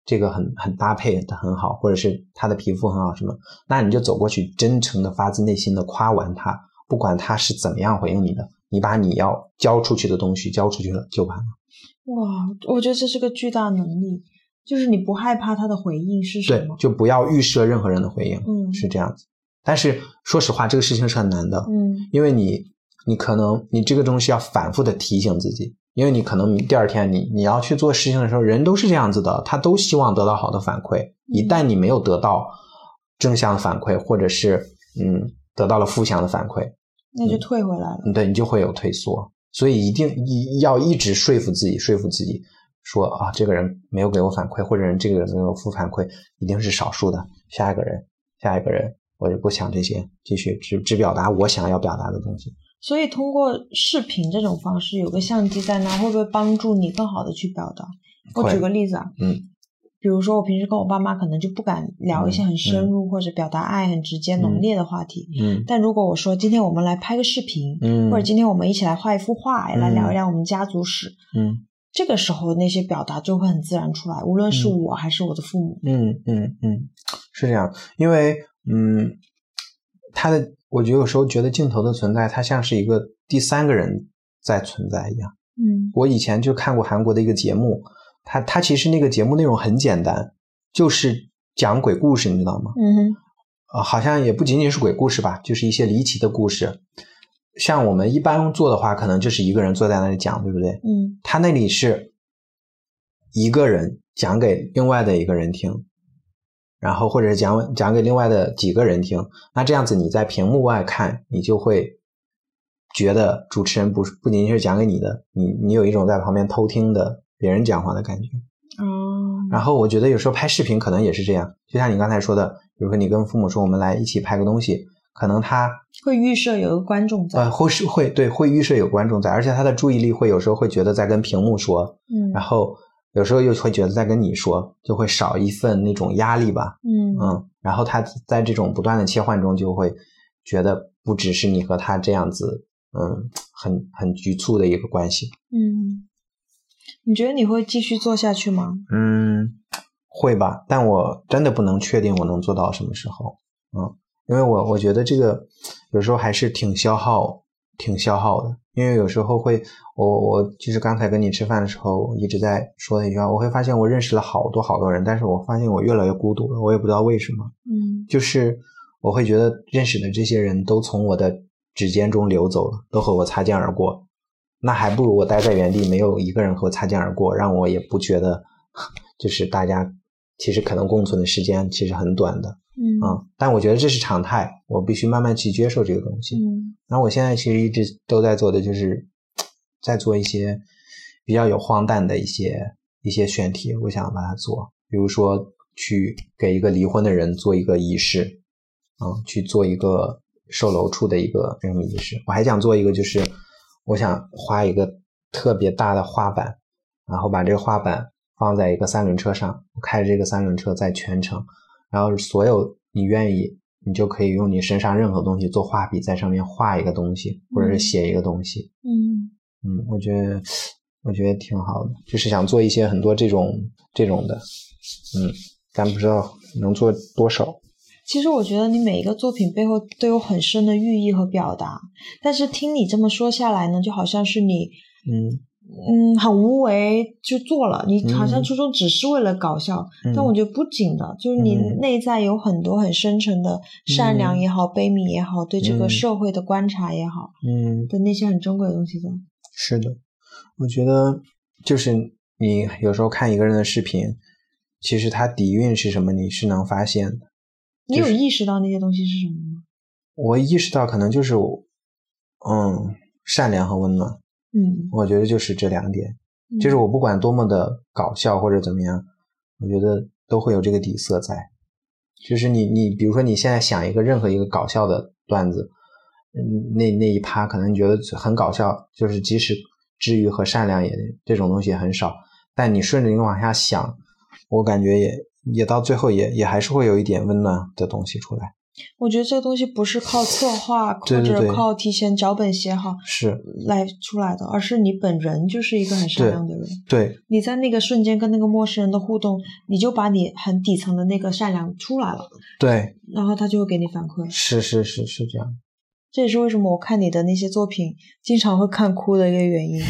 [0.05, 3.35] 这个很很搭配的很好，或者是她的皮肤很好什么，
[3.67, 11.43] 那你就走过去，真诚的发自内心的夸完她，不管他是怎么样回应你的，你把你要交出去的东西交出去了就完了。
[12.05, 12.29] 哇，
[12.67, 14.23] 我觉得这是个巨大能力，
[14.65, 16.75] 就是你不害怕他的回应是什么，。
[16.75, 19.25] 对就不要预设任何人的回应，嗯是这样子。
[19.63, 22.61] 但是说实话，这个事情是很难的，嗯因为你
[23.05, 31.13] 你可能你这个东西要反复的提醒自己，因为你可能第二天你你要去做事情的时候，人都是这样子的，他都希望得到好的反馈。
[31.27, 32.49] 一旦你没有得到
[33.17, 34.61] 正向的反馈，或者是
[35.01, 36.71] 嗯得到了负向的反馈，
[37.13, 37.99] 那就退回来了。
[38.13, 39.31] 对你就会有退缩。
[39.51, 42.41] 所以一定一要一直说服自己，说服自己
[42.81, 47.23] 说啊，这个人没有给我反馈，或者人这个人没有负反馈，一定是少数的。
[47.49, 48.03] 下一个人，
[48.39, 52.51] 下一个人，我就不想这些，继续只只表达我想要表达的东西。
[52.81, 57.87] 所以通过视频这种方式，有个相机在那，会不会帮助你更好的去表达？
[58.35, 59.39] 我举个例子啊，嗯，
[60.03, 65.29] 比如说我平时跟我爸妈可能就不敢聊一些很深入、或者表达爱很直接、浓烈的话题。
[65.41, 65.63] 嗯。
[65.65, 68.11] 但如果我说今天我们来拍个视频，嗯。
[68.11, 69.93] 或者今天我们一起来画一幅画，来嗯。
[69.93, 71.65] 聊一聊我们家族史，嗯。
[71.93, 74.77] 这个时候那些表达就会很自然出来，无论是嗯。
[74.83, 75.79] 我还是我的父母。
[75.83, 76.89] 嗯嗯嗯，
[77.31, 78.35] 是这样，因为
[78.69, 79.09] 嗯，
[80.13, 84.09] 他的我觉得有时候觉得镜头的存在，它像是一个第三个人
[84.43, 85.31] 在存在一样。
[85.55, 85.91] 嗯。
[85.93, 87.81] 我以前就看过韩国的一个节目，
[88.23, 90.33] 它它其实那个节目内容很简单，
[90.71, 92.73] 就是讲鬼故事，你知道吗？
[92.77, 93.15] 嗯哼
[93.73, 96.81] 呃，好像也不仅仅是鬼故事吧，就是一些离奇的故事。
[97.55, 100.71] 像我们一般做的话，可能就是一个人坐在那里讲，对不对？
[100.83, 102.13] 嗯他那里是
[103.31, 105.85] 一个人讲给另外的一个人听，
[106.79, 109.27] 然后或者是讲讲给另外的几个人听。
[109.55, 111.99] 那这样子你在屏幕外看，你就会
[112.93, 118.29] 觉得主持人不是不仅仅是讲给你的，你你有一种在旁边偷听的别人讲话的感觉。
[118.81, 118.85] 哦
[119.51, 125.69] 然后我觉得有时候拍视频可能也是这样，就像你刚才说的，比如说你跟父母说我们来一起拍个东西，可能他
[126.05, 127.41] 会预设有一个观众在。
[127.41, 132.73] 呃会是会对会预设有观众在，而且他的注意力会有时候会觉得在跟屏幕说，嗯然后
[133.11, 139.93] 有时候又会觉得在跟你说，就会少一份那种压力吧，嗯嗯，然后他在这种不断的切换中，就会
[140.45, 142.65] 觉得不只是你和他这样子，
[142.97, 146.07] 嗯，很很局促的一个关系，嗯，
[147.05, 148.73] 你觉得你会继续做下去吗？
[148.91, 149.51] 嗯，
[150.07, 153.37] 会吧，但我真的不能确定我能做到什么时候，
[153.77, 153.95] 嗯，
[154.27, 155.45] 因为我我觉得这个
[155.91, 157.43] 有时候还是挺消耗，
[157.77, 159.61] 挺消耗的，因为有时候会，
[159.95, 168.57] 我我就是刚才跟你吃饭的时候一直在说的一句话，我会发现我认识了好多好多人，但是我发现我越来越孤独了，我也不知道为什么，嗯就是
[169.01, 171.35] 我会觉得认识的这些人都从我的
[171.73, 174.05] 指尖中流走了，都和我擦肩而过，
[174.65, 178.41] 那还不如我待在原地，没有一个人和我擦肩而过，让我也不觉得，
[179.19, 179.93] 就是大家
[180.37, 186.37] 其实可能共存的时间其实很短的，嗯嗯，但我觉得这是常态，我必须慢慢去接受这个东西。
[186.37, 189.05] 嗯那我现在其实一直都在做的就是，
[189.81, 190.59] 在做一些
[191.25, 192.61] 比较有荒诞的一些
[193.01, 198.23] 一些选题，我想把它做，比如说去给一个离婚的人做一个仪式，
[199.03, 202.21] 嗯，去做一个售楼处的一个这种仪式。
[202.27, 203.19] 我还想做一个，就是
[203.85, 204.99] 我想画一个
[205.31, 206.57] 特别大的画板，
[207.05, 211.45] 然后把这个画板放在一个三轮车上，我开着这个三轮车在全程，
[211.89, 218.71] 然后所有你愿意，你就可以用你身上任何东西做画笔，在上面画一个东西，或者是写一个东西。
[218.83, 219.31] 嗯
[219.65, 220.41] 嗯，我觉得
[221.03, 223.53] 我觉得挺好的，就是想做一些很多这种
[223.93, 225.31] 这种的，嗯，
[225.73, 227.53] 但不知道能做多少。
[228.13, 231.81] 其实我觉得你每一个作品背后都有很深的寓意和表达，
[232.21, 234.69] 但是听你这么说下来呢，就好像是你
[235.11, 235.33] 嗯
[235.89, 249.09] 嗯很无为就做了，你好像嗯初衷只是为了搞笑，嗯但我觉得不仅的，就是你嗯内在有很多很深沉的善良嗯也好、悲悯也好，对这个嗯社会的观察也好嗯，的那些很珍贵的东西在。
[249.55, 249.89] 是的，
[250.59, 251.19] 我觉得
[251.65, 251.95] 就是
[252.37, 254.03] 你有时候看一个人的视频，
[254.81, 257.32] 其实他底蕴是什么，你是能发现的。
[257.85, 259.63] 你有意识到那些东西是什么吗？
[260.15, 261.63] 我意识到可能就是我，
[262.47, 264.11] 嗯，善良和温暖，
[264.51, 266.09] 嗯，我觉得就是这两点。
[266.49, 269.03] 嗯就是我不管多么的搞笑或者怎么样，
[269.59, 271.35] 我觉得都会有这个底色在。
[272.27, 275.71] 就是你你比如说你现在想一个任何一个搞笑的段子，
[276.33, 279.55] 嗯，那那一趴可能你觉得很搞笑，就是即使
[279.97, 280.91] 治愈和善良也
[281.25, 282.13] 这种东西也很少，
[282.53, 283.97] 但你顺着你往下想，
[284.49, 285.11] 我感觉也
[285.51, 288.53] 也到最后也也还是会有一点温暖的东西出来。
[288.97, 296.67] 我觉得这个东西不是靠策划对 对对或者靠提前脚本写好是来出来的，而是你本人就是一个很善良的人。
[296.89, 302.27] 对，你在那个瞬间跟那个陌生人的互动，你就把你很底层的那个善良出来了，
[302.59, 304.27] 对，然后他就会给你反馈。
[304.31, 305.55] 是是是是这样。
[306.11, 309.79] 这也是为什么我看你的那些作品经常会看哭的一个原因。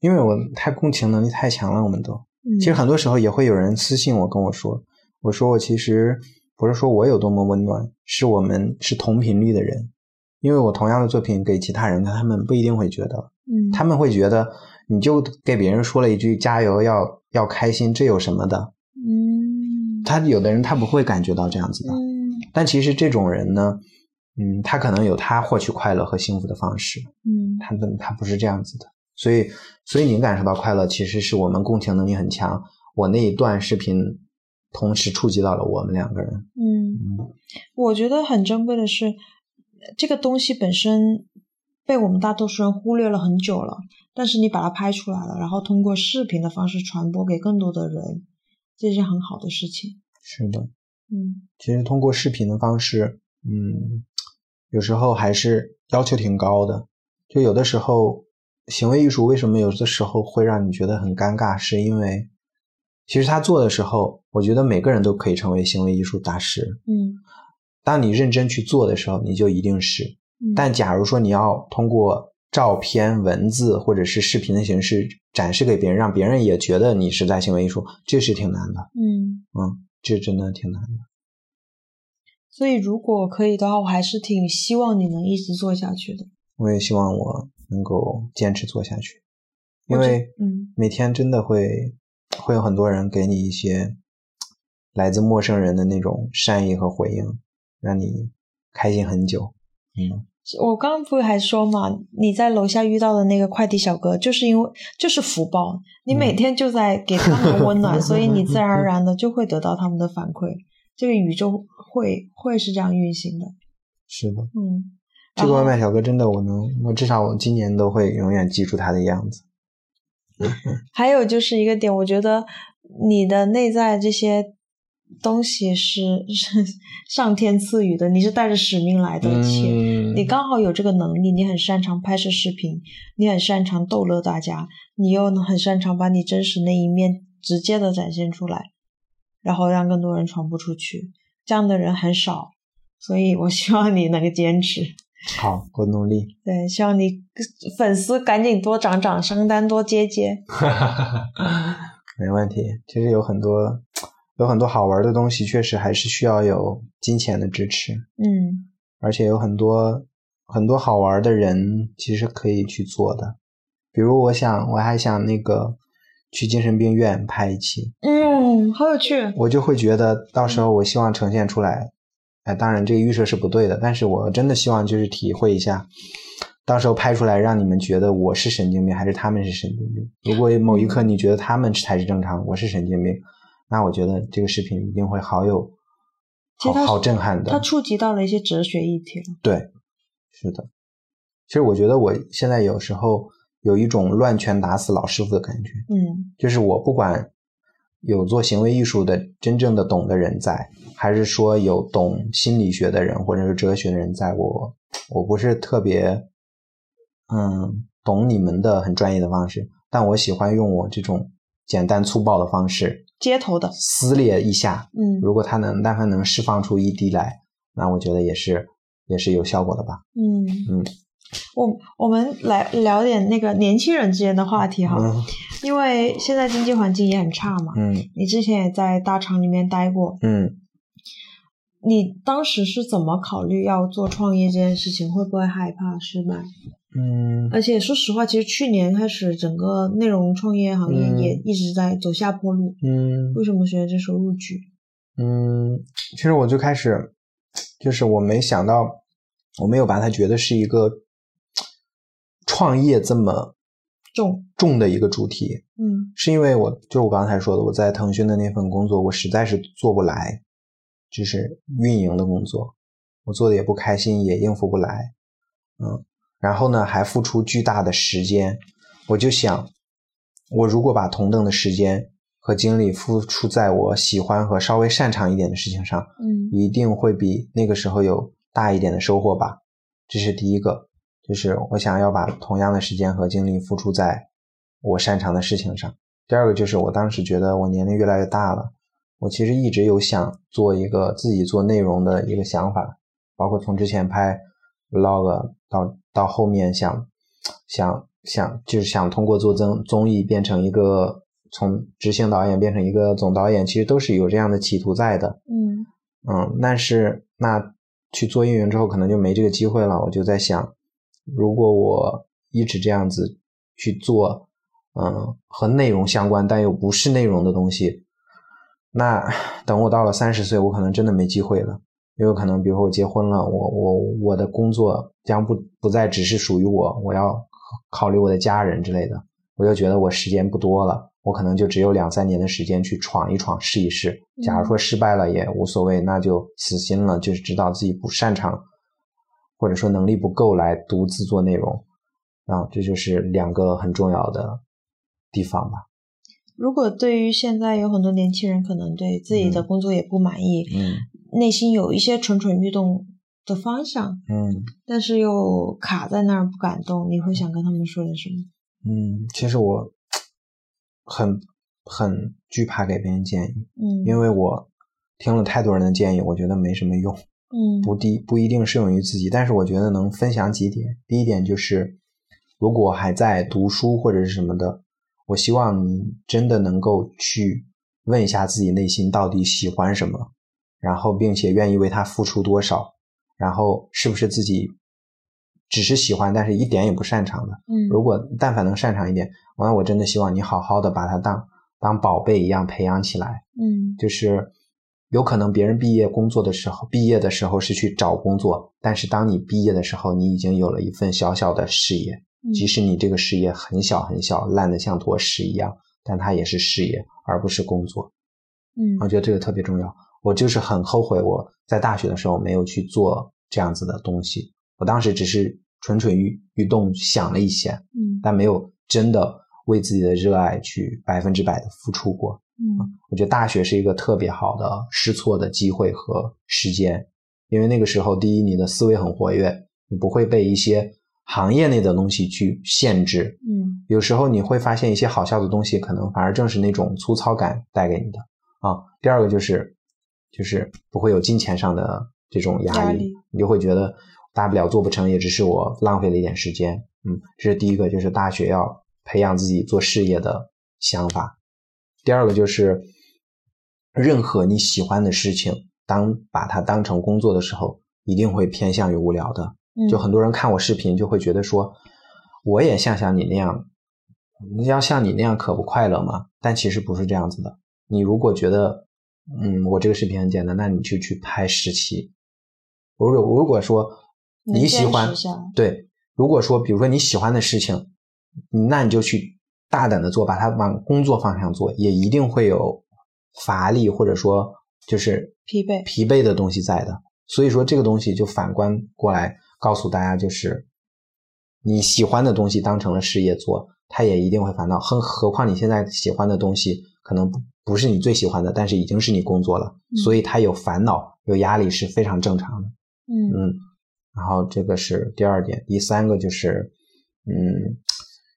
[0.00, 2.20] 因为我太共情能力太强了，我们都。
[2.44, 4.82] 嗯其实很多时候也会有人私信我跟我说，
[5.20, 6.18] 我说我其实
[6.56, 9.90] 不是说我有多么温暖，是我们是同频率的人，
[10.40, 14.52] 因为我同样的作品给其他人看，他们不一定会觉得，嗯，他们会觉得
[14.88, 18.72] 你就给别人说了一句加油，要要开心，这有什么的？
[18.96, 20.02] 嗯。
[20.04, 22.32] 他有的人他不会感觉到这样子的，嗯。
[22.52, 23.78] 但其实这种人呢，
[24.36, 27.56] 嗯，他可能有他获取快乐和幸福的方式，嗯。
[27.60, 29.48] 他的他不是这样子的，所以
[29.84, 32.64] 所以你感受到快乐，其实是我们共情能力很强。
[32.94, 34.20] 我那一段视频
[34.72, 37.34] 同时触及到了我们两个人，嗯，嗯
[37.74, 39.14] 我觉得很珍贵的是，
[39.96, 41.26] 这个东西本身
[41.84, 43.78] 被我们大多数人忽略了很久了，
[44.14, 48.26] 但是你把它拍出来了，然后通过视频的方式传播给更多的人，
[48.76, 50.00] 这是件很好的事情。
[50.22, 50.68] 是的，
[51.10, 54.04] 嗯其实通过视频的方式，嗯，
[54.70, 56.86] 有时候还是要求挺高的。
[57.28, 58.24] 就有的时候，
[58.66, 62.28] 行为艺术为什么有的时候会让你觉得很尴尬，是因为
[63.06, 66.62] 其实他做的时候，我觉得每个人都可以成为行为艺术大师。
[66.86, 67.14] 嗯
[67.84, 70.04] 当你认真去做的时候，你就一定是。
[70.38, 78.80] 嗯，但假如说你要通过照片、文字或者是视频的形式展示给别人，让别人也觉得你是在行为艺术，这是挺难的。
[78.94, 80.88] 嗯，嗯，这真的挺难的。
[82.48, 86.24] 所以如果可以的话，我还是挺希望你能一直做下去的。
[86.56, 89.22] 我也希望我能够坚持做下去，
[89.88, 91.94] 因为嗯每天真的会
[92.38, 93.96] 会有很多人给你一些
[94.92, 97.24] 来自陌生人的那种善意和回应，
[97.80, 98.30] 让你
[98.72, 99.54] 开心很久。
[99.94, 100.24] 嗯，
[100.60, 110.54] 我刚刚不是还说嘛，你在楼下遇到的那个快递小哥，就是因为就是福报，你每嗯天就在给他们温暖， 所以你自然而然的就会得到他们的反馈。
[110.94, 113.46] 这个宇宙会会是这样运行的，
[114.06, 114.98] 是的，嗯。
[115.34, 119.44] 这个外卖小哥真的，我能，我至少我今年都会永远记住他的样子。
[120.92, 122.44] 还有就是一个点，我觉得
[123.08, 124.44] 你的内在这些
[125.22, 126.64] 东西是是
[127.08, 132.82] 上天赐予的，你是带着使命来的，且嗯你刚好有这个能力，你很擅长拍摄视频，
[133.16, 138.72] 你很擅长逗乐大家，你又能很擅长把你真实那一面直接的展现出来，
[139.40, 141.10] 然后让更多人传播出去。
[141.44, 142.50] 这样的人很少，
[142.98, 144.82] 所以我希望你能够坚持。
[145.38, 146.26] 好，我努力。
[146.44, 147.22] 对，希望你
[147.78, 150.42] 粉丝赶紧多涨涨，商单多接接。
[152.18, 152.62] 没问题。
[152.86, 153.80] 其实有很多
[154.38, 158.68] 有很多好玩的东西，确实还是需要有金钱的支持，嗯
[159.00, 160.04] 而且有很多
[160.46, 163.36] 很多好玩的人，其实可以去做的。
[163.92, 165.76] 比如，我想我还想那个
[166.30, 169.32] 去精神病院拍一期，嗯，好有趣。
[169.36, 171.91] 我就会觉得到时候我希望呈现出来，
[172.44, 175.86] 哎，当然这个预设是不对的，但是我真的希望就是体会一下，
[176.64, 180.10] 到时候拍出来让你们觉得我是神经病还是他们是神经病。
[180.34, 183.14] 如果某一刻你觉得他们才是正常，我是神经病，
[183.70, 185.70] 那我觉得这个视频一定会好有
[186.56, 187.58] 好好震撼的它。
[187.60, 189.36] 触及到了一些哲学议题了。
[189.40, 189.70] 对，
[190.32, 190.68] 是的。
[191.46, 193.28] 其实我觉得我现在有时候
[193.60, 195.70] 有一种乱拳打死老师傅的感觉。
[195.88, 197.30] 嗯就是我不管
[198.02, 204.74] 有做行为艺术的真正的懂的人在，还是说有懂心理学的人或者是哲学的人在，我
[205.10, 206.24] 我不是特别
[207.32, 211.30] 嗯懂你们的很专业的方式，但我喜欢用我这种
[211.66, 215.20] 简单粗暴的方式街头的，撕裂一下，嗯。
[215.20, 217.40] 如果他能但凡能释放出一滴来，
[217.74, 218.66] 那我觉得也是
[219.06, 220.00] 也是有效果的吧。
[220.16, 220.44] 嗯。
[220.68, 220.84] 嗯，
[221.54, 225.22] 我我们来聊点那个年轻人之间的话题哈，嗯
[225.62, 230.58] 因为现在经济环境也很差嘛，嗯你之前也在大厂里面待过，嗯
[231.84, 235.10] 你当时是怎么考虑要做创业这件事情？
[235.12, 236.36] 会不会害怕失败？
[236.94, 242.74] 嗯而且说实话，其实去年开始，整个内容创业行业嗯也一直在走下坡路。
[242.82, 244.60] 嗯为什么选择这时候入局？
[245.16, 245.80] 嗯，
[246.16, 247.14] 其实我最开始
[247.80, 248.84] 就是我没想到，
[249.60, 250.90] 我没有把它觉得是一个
[252.52, 253.54] 创业这么
[254.12, 254.44] 重。
[254.58, 256.12] 重的一个主题，嗯。
[256.14, 260.42] 是因为我就是我刚才说的，我在腾讯的那份工作，我实在是做不来，
[261.10, 262.74] 就是运营的工作，
[263.24, 265.14] 我做的也不开心，也应付不来，
[265.78, 266.04] 嗯，
[266.38, 268.58] 然后呢还付出巨大的时间，
[269.08, 269.66] 我就想，
[270.50, 276.50] 我如果把同等的时间和精力付出在我喜欢和稍微擅长一点的事情上，嗯。
[276.52, 279.58] 一定会比那个时候有大一点的收获吧。
[280.06, 280.90] 这是第一个，
[281.26, 284.28] 就是我想要把同样的时间和精力付出在
[284.80, 285.94] 我擅长的事情上。
[286.28, 288.72] 第二个就是我当时觉得我年龄越来越大了，
[289.18, 292.98] 我其实一直有想做一个自己做内容的一个想法，
[293.36, 294.38] 包括从之前拍
[294.90, 297.06] vlog 到到后面想
[297.68, 305.40] 想想就是想通过做综综艺变成一个从执行导演变成一个总导演，其实都是有这样的企图在的。
[305.48, 305.84] 嗯
[306.28, 307.74] 嗯，但是那
[308.12, 310.00] 去做运营之后，可能就没这个机会了。
[310.00, 310.72] 我就在想，
[311.24, 313.38] 如果我一直这样子
[313.76, 314.48] 去做，
[314.94, 318.04] 嗯，和内容相关但又不是内容的东西，
[318.90, 319.22] 那
[319.64, 321.80] 等我到了三十岁，我可能真的没机会了。
[322.16, 327.34] 也有可能，比如说我结婚了，我我我的工作将不不再只是属于我，我要
[327.90, 329.16] 考虑我的家人之类的。
[329.56, 334.18] 我就觉得我时间不多了，我可能就只有两三年的时间去闯一闯、试一试。
[334.42, 338.62] 假如说失败了也无所谓，那就死心了，就是知道自己不擅长，
[339.62, 341.84] 或者说能力不够来独自做内容。
[342.46, 344.58] 啊，这就是两个很重要的
[345.30, 345.86] 地方吧。
[346.56, 350.96] 如果对于现在有很多年轻人可能对自己的工作也不满意，嗯
[351.38, 353.06] 内心有一些蠢蠢欲动
[353.46, 358.90] 的方向，嗯但是又卡在那儿不敢动，你会想跟他们说点什么？
[358.90, 359.92] 嗯，其实我
[361.04, 361.40] 很
[361.84, 364.68] 很惧怕给别人建议，嗯因为我
[365.18, 367.16] 听了太多人的建议，我觉得没什么用。
[367.52, 370.96] 嗯不低不一定适用于自己，但是我觉得能分享几点。
[371.06, 371.98] 第一点就是，
[372.58, 374.82] 如果还在读书或者是什么的，
[375.26, 377.66] 我希望你真的能够去
[378.04, 380.32] 问一下自己内心到底喜欢什么，
[380.80, 382.94] 然后并且愿意为他付出多少，
[383.36, 384.68] 然后是不是自己
[385.68, 387.52] 只是喜欢，但是一点也不擅长的。
[387.68, 391.46] 嗯如果但凡能擅长一点，那我真的希望你好好的把它当
[391.78, 393.42] 当宝贝一样培养起来。
[393.60, 394.50] 嗯就是
[395.12, 408.10] 有可能别人毕业工作的时候，毕业的时候是去找工作，但是当你毕业的时候，你已经有了一份小小的事业，嗯即使你这个事业很小很小，烂得像坨屎一样，但它也是事业，而不是工作。
[408.74, 409.94] 嗯我觉得这个特别重要。
[410.22, 422.41] 我就是很后悔我在大学的时候没有去做这样子的东西，我当时只是蠢蠢欲欲动想了一些，嗯但没有真的为自己的热爱去百分之百的付出过。
[422.58, 422.78] 嗯
[423.10, 427.06] 我觉得大学是一个特别好的试错的机会和时间，
[427.48, 430.92] 因为那个时候，第一，你的思维很活跃，你不会被一些
[431.24, 433.38] 行业内的东西去限制。
[433.48, 438.18] 嗯有时候你会发现一些好笑的东西，可能反而正是那种粗糙感带给你的
[438.60, 438.78] 啊。
[439.02, 439.76] 第二个就是，
[440.30, 442.00] 就是不会有金钱上的
[442.30, 443.94] 这种压力，压力你就会觉得
[444.32, 446.74] 大不了做不成，也只是我浪费了一点时间。
[447.04, 451.38] 嗯，这是第一个，就是大学要培养自己做事业的想法。
[452.04, 452.82] 第二个就是，
[453.92, 455.52] 任何你喜欢的事情，
[455.86, 459.54] 当把它当成工作的时候，一定会偏向于无聊的。
[459.74, 461.72] 嗯就很多人看我视频就会觉得说，
[462.44, 463.66] 我也像像你那样，
[464.54, 466.26] 你要像你那样可不快乐吗？
[466.40, 467.58] 但其实不是这样子的。
[467.86, 468.86] 你如果觉得，
[469.40, 472.12] 嗯，我这个视频很简单，那你就去拍十期。
[472.98, 473.88] 如果如果说
[474.44, 475.14] 你喜欢
[475.54, 477.90] 对，如果说比如说你喜欢的事情，
[478.68, 479.38] 那你就去
[479.72, 482.84] 大胆的做，把它往工作方向做，也一定会有
[483.46, 484.52] 乏力或者说
[484.86, 487.00] 就是疲惫疲惫的东西在的。
[487.26, 490.66] 所以说这个东西就反观过来告诉大家，就是
[491.62, 494.78] 你喜欢的东西当成了事业做，它也一定会烦恼。
[494.78, 502.68] 何何况你现在喜欢的东西可能不不是你最喜欢的，但是已经是你工作了，嗯所以它有烦恼、有压力是非常正常的。
[503.08, 503.54] 嗯嗯，
[504.14, 506.70] 然后这个是第二点，第三个就是，
[507.26, 507.78] 嗯，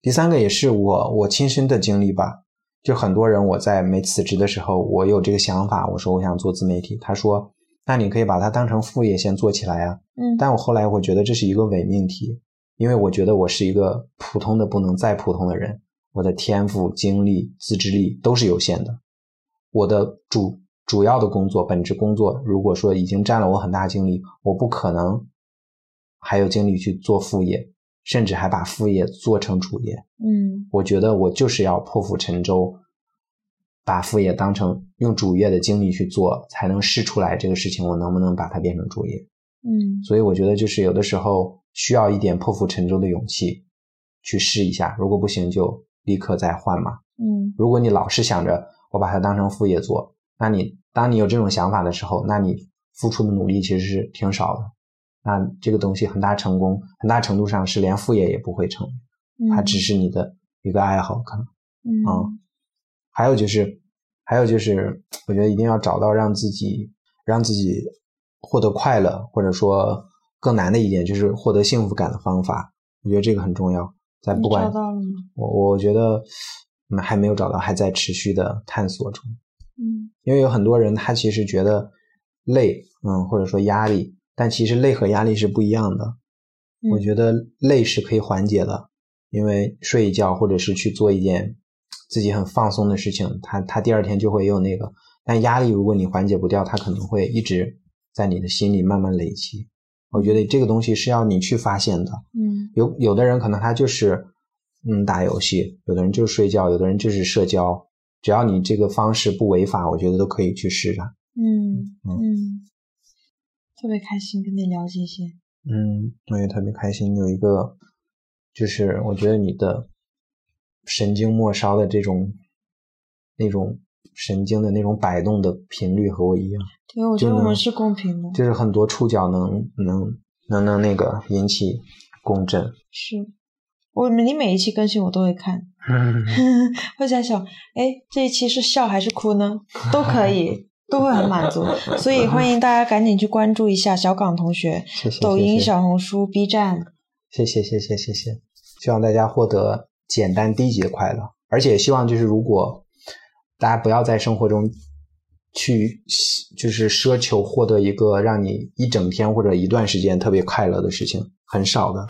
[0.06, 2.43] 第三个也是我我亲身的经历吧，
[2.84, 7.51] 就很多人我在没辞职的时候，我有这个想法，我说我想做自媒体，他说
[7.88, 9.99] 那你可以把它当成副业先做起来啊。
[10.16, 12.39] 嗯但我后来我觉得这是一个伪命题，
[12.78, 15.82] 因为我觉得我是一个普通的不能再普通的人，
[16.14, 18.99] 我的天赋、精力、自制力都是有限的。
[19.72, 25.26] 我的主主要的工作、本职工作，如果说已经占了我很大精力，我不可能
[26.20, 27.68] 还有精力去做副业，
[28.06, 29.93] 甚至还把副业做成主业。
[30.24, 32.74] 嗯我觉得我就是要破釜沉舟，
[33.84, 39.18] 把副业当成用主业的精力去做，才能试出来这个事情我能不能把它变成主业。
[39.68, 43.66] 嗯所以我觉得就是有的时候需要一点破釜沉舟的勇气
[44.22, 46.99] 去试一下，如果不行就立刻再换嘛。
[47.18, 52.56] 嗯如果你老是想着我把它当成副业做，那你当你有这种想法的时候，那你
[52.93, 54.74] 付出的努力其实是挺少的。
[55.26, 58.88] 那这个东西很大成功，很大程度上是连副业也不会成，
[59.39, 61.43] 嗯，它只是你的一个爱好可能。
[61.84, 62.39] 嗯嗯
[63.09, 63.82] 还有就是，
[64.23, 66.91] 还有就是，我觉得一定要找到让自己
[67.26, 67.82] 让自己
[68.39, 70.05] 获得快乐，或者说
[70.39, 72.73] 更难的一点就是获得幸福感的方法。
[73.03, 73.93] 我觉得这个很重要。
[74.21, 74.71] 在不管？
[75.36, 76.21] 我，我觉得
[76.89, 79.23] 嗯还没有找到，还在持续的探索中。
[79.78, 81.91] 嗯因为有很多人他其实觉得
[82.43, 86.05] 累，嗯，或者说压力，但其实累和压力是不一样的。
[86.81, 88.89] 嗯我觉得累是可以缓解的，
[89.31, 91.55] 因为睡一觉或者是去做一件
[92.09, 94.91] 自己很放松的事情，他他第二天就会有那个。
[95.23, 97.79] 但压力如果你缓解不掉，它可能会一直
[98.13, 99.67] 在你的心里慢慢累积。
[100.11, 102.11] 我觉得这个东西是要你去发现的。
[102.38, 104.23] 嗯有有的人可能他就是
[104.88, 107.88] 嗯打游戏，有的人就是睡觉，有的人就是社交。
[108.21, 110.99] 只要你这个方式不违法，我觉得都可以去试试。
[111.36, 112.61] 嗯嗯，
[113.86, 115.25] 特别开心跟你聊这些。
[115.69, 117.77] 嗯，我也特别开心，有一个
[118.51, 119.88] 就是我觉得你的
[120.86, 122.33] 神经末梢的这种
[123.38, 123.79] 那种
[124.15, 126.63] 神经的那种摆动的频率和我一样，
[126.95, 128.31] 对，我觉得我们是公平的。
[128.31, 130.17] 就是很多触角能能
[130.49, 131.79] 能能那个引起
[132.23, 132.63] 共振。
[132.89, 133.17] 是，
[133.93, 135.61] 我你每一期更新我都会看，
[136.97, 137.39] 会在想，
[137.75, 139.59] 哎，这一期是笑还是哭呢？
[139.93, 141.65] 都可以， 都会很满足。
[141.97, 146.86] 所以欢迎大家赶紧去关注一下小港同学，谢谢，抖音、小红书、B 站。
[147.31, 148.39] 谢谢谢谢谢谢，
[148.81, 152.86] 希望大家获得简单低级的快乐，而且希望就是如果
[153.57, 154.69] 大家不要在生活中
[155.53, 156.01] 去
[156.57, 162.01] 就是奢求获得一个让你一整天或者一段时间特别快乐的事情，很少的，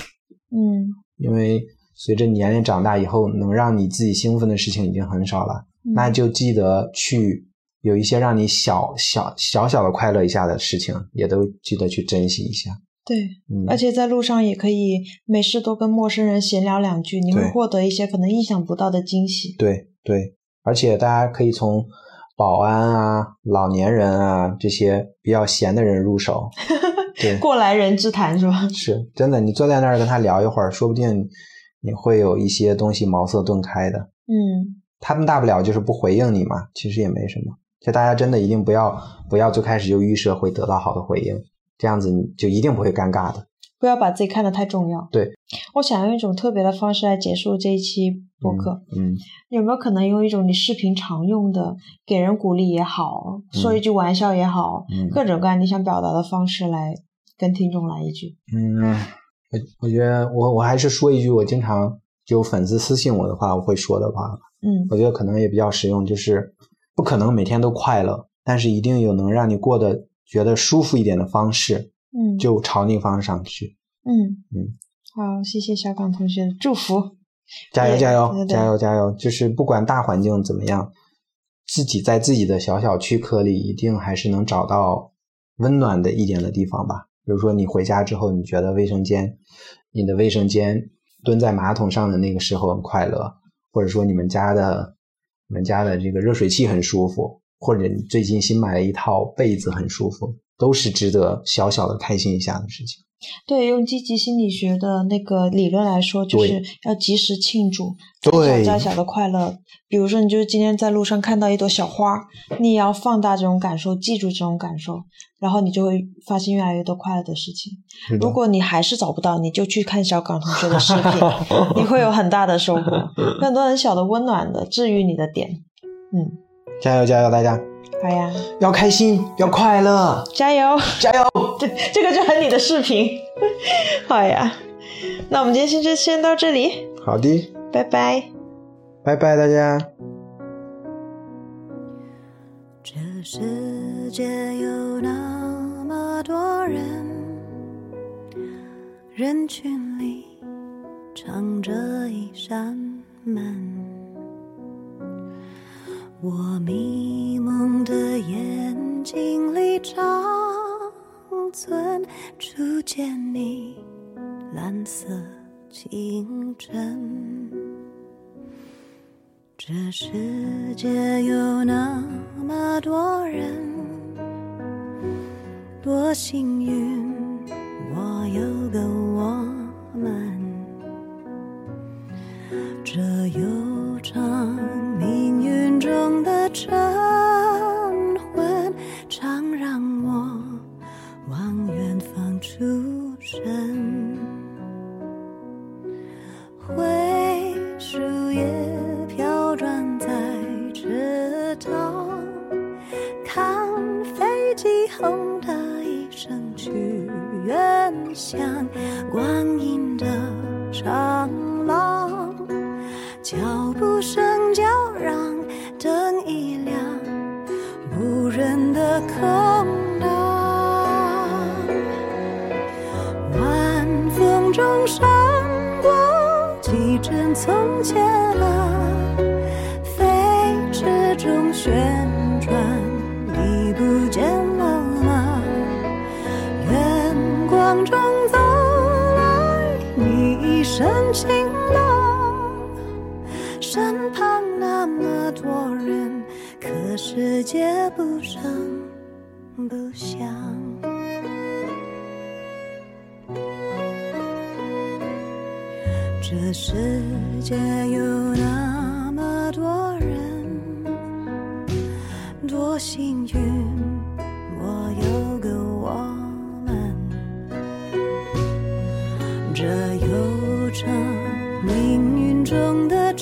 [0.51, 0.88] 嗯。
[1.17, 1.63] 因为
[1.95, 5.93] 随着年龄长大以后，能让你自己兴奋的事情已经很少了，嗯。
[5.93, 7.47] 那就记得去
[7.86, 12.71] 有一些让你小小小小的快乐一下的事情，也都记得去珍惜一下。
[13.05, 13.15] 对，
[13.47, 19.55] 嗯，而且在路上也可以没事多跟陌生人闲聊两句，你会获得一些可能意想不到的惊喜。
[19.59, 21.86] 对对，而且大家可以从
[22.36, 26.49] 保安啊、老年人啊这些比较闲的人入手。
[27.21, 28.67] 对，过来人之谈是吧？
[28.73, 31.29] 是真的，你坐在那儿跟他聊一会儿，说不定
[31.81, 33.99] 你会有一些东西茅塞顿开的。
[34.25, 37.55] 嗯他们大不了就是不回应你嘛，其实也没什么。
[37.86, 41.36] 就大家真的一定不要不要最开始就预设会得到好的回应，
[41.77, 43.45] 这样子你就一定不会尴尬的。
[43.77, 45.07] 不要把自己看得太重要。
[45.11, 45.31] 对，
[45.75, 48.81] 我想用一种特别的方式来结束这一期播客。
[48.97, 49.13] 嗯，
[49.49, 51.75] 有没有可能用一种你视频常用的，
[52.07, 56.95] 给人鼓励也好，说一句玩笑也好，嗯各种各样你想表达的方式来
[57.38, 58.36] 跟听众来一句？
[58.55, 58.81] 嗯，
[59.51, 64.39] 我我觉得我我还是说一句我经常有粉丝私信我的话，我会说的话。
[64.65, 66.55] 嗯我觉得可能也比较实用，就是
[66.96, 73.78] 不可能每天都快乐，但是一定有能让你过得觉得舒服一点的方式，嗯就朝那个方向上去。
[74.04, 74.74] 嗯嗯，
[75.14, 77.18] 好，谢谢小港同学的祝福。
[77.72, 79.12] 加油加油加油加油！
[79.12, 80.91] 就是不管大环境怎么样，
[81.68, 85.14] 自己在自己的小小躯壳里，一定还是能找到
[85.58, 87.08] 温暖的一点的地方吧。
[87.24, 89.38] 比如说你回家之后，你觉得卫生间，
[89.92, 90.89] 你的卫生间
[91.24, 93.32] 蹲在马桶上的那个时候很快乐，
[93.72, 94.95] 或者说你们家的
[95.47, 103.04] 你们家的这个热水器很舒服，或者你最近新买了一套被子很舒服，都是值得小小的开心一下的事情。
[103.47, 109.58] 对，用积极心理学的那个理论来说，就是要及时庆祝，再对小加小的快乐。
[109.87, 112.20] 比如说，你就是今天在路上看到一朵小花，
[112.59, 115.00] 你也要放大这种感受，记住这种感受，
[115.39, 117.71] 然后你就会发现越来越多快乐的事情。
[118.20, 121.04] 如果你还是找不到，你就去看小港同学的视频，
[121.78, 123.09] 你会有很大的收获，
[123.42, 125.50] 很多很小的温暖的治愈你的点。
[126.13, 126.32] 嗯，
[126.82, 127.59] 加油加油，大家
[128.04, 130.78] 好呀，要开心，要快乐，加油！
[131.00, 131.28] 加油！
[131.59, 133.20] 这这个就很你的视频。
[134.08, 134.54] 好 呀，
[135.30, 138.24] 那我们今天先就先到这里，好的，拜拜。
[139.04, 139.80] 拜拜，大家。
[142.84, 142.93] 这
[143.24, 144.24] 世界
[144.58, 146.84] 有那么多人，
[149.16, 150.26] 人群里
[151.16, 151.72] 藏着
[152.08, 152.78] 一扇
[153.24, 153.84] 门。
[156.26, 159.96] 我迷蒙的眼睛里长
[161.54, 162.04] 存
[162.39, 163.78] 初见你
[164.52, 165.06] 蓝色
[165.70, 167.47] 清晨。
[169.56, 170.08] 这世
[170.76, 172.04] 界有那
[172.43, 173.64] 么多人，
[175.84, 177.08] 多幸运，
[177.93, 179.46] 我有个我
[179.93, 180.36] 们。
[182.84, 184.58] 这悠长
[186.26, 186.76] 的晨
[188.34, 188.74] 昏，
[189.08, 190.42] 常让我
[191.30, 192.58] 往远方出
[193.20, 194.18] 神。
[196.60, 196.84] 灰
[197.78, 198.00] 树
[198.32, 198.43] 叶
[199.08, 200.10] 飘转在
[200.74, 202.20] 池塘，
[203.24, 205.54] 看飞机轰的
[205.84, 206.72] 一声去
[207.46, 208.39] 远乡，
[209.12, 210.08] 光阴的
[210.72, 211.30] 长
[211.68, 212.36] 廊。
[213.22, 213.38] 脚
[213.78, 214.64] 步声叫，
[215.86, 216.75] 灯一亮，
[217.95, 220.09] 无人的空荡。
[223.39, 225.07] 晚风中闪
[225.83, 229.16] 过几帧从前啊，
[229.83, 230.03] 飞
[230.71, 231.71] 驰中旋
[232.41, 232.51] 转，
[233.45, 234.24] 已不见
[234.57, 235.39] 了吗？
[236.67, 237.16] 远
[237.47, 237.95] 光中
[238.29, 238.39] 走
[239.16, 241.29] 来你一身晴
[241.75, 242.03] 朗。
[243.62, 245.75] 身旁那么多，
[247.17, 247.66] 世界
[247.96, 248.43] 不声
[249.70, 250.20] 不响。
[256.21, 256.74] 这世
[257.39, 260.46] 界有那么多人，
[262.46, 263.33] 多幸运，
[264.59, 265.93] 我有个我
[266.66, 266.93] 们。
[269.54, 270.92] 这悠长
[271.63, 273.13] 命运中的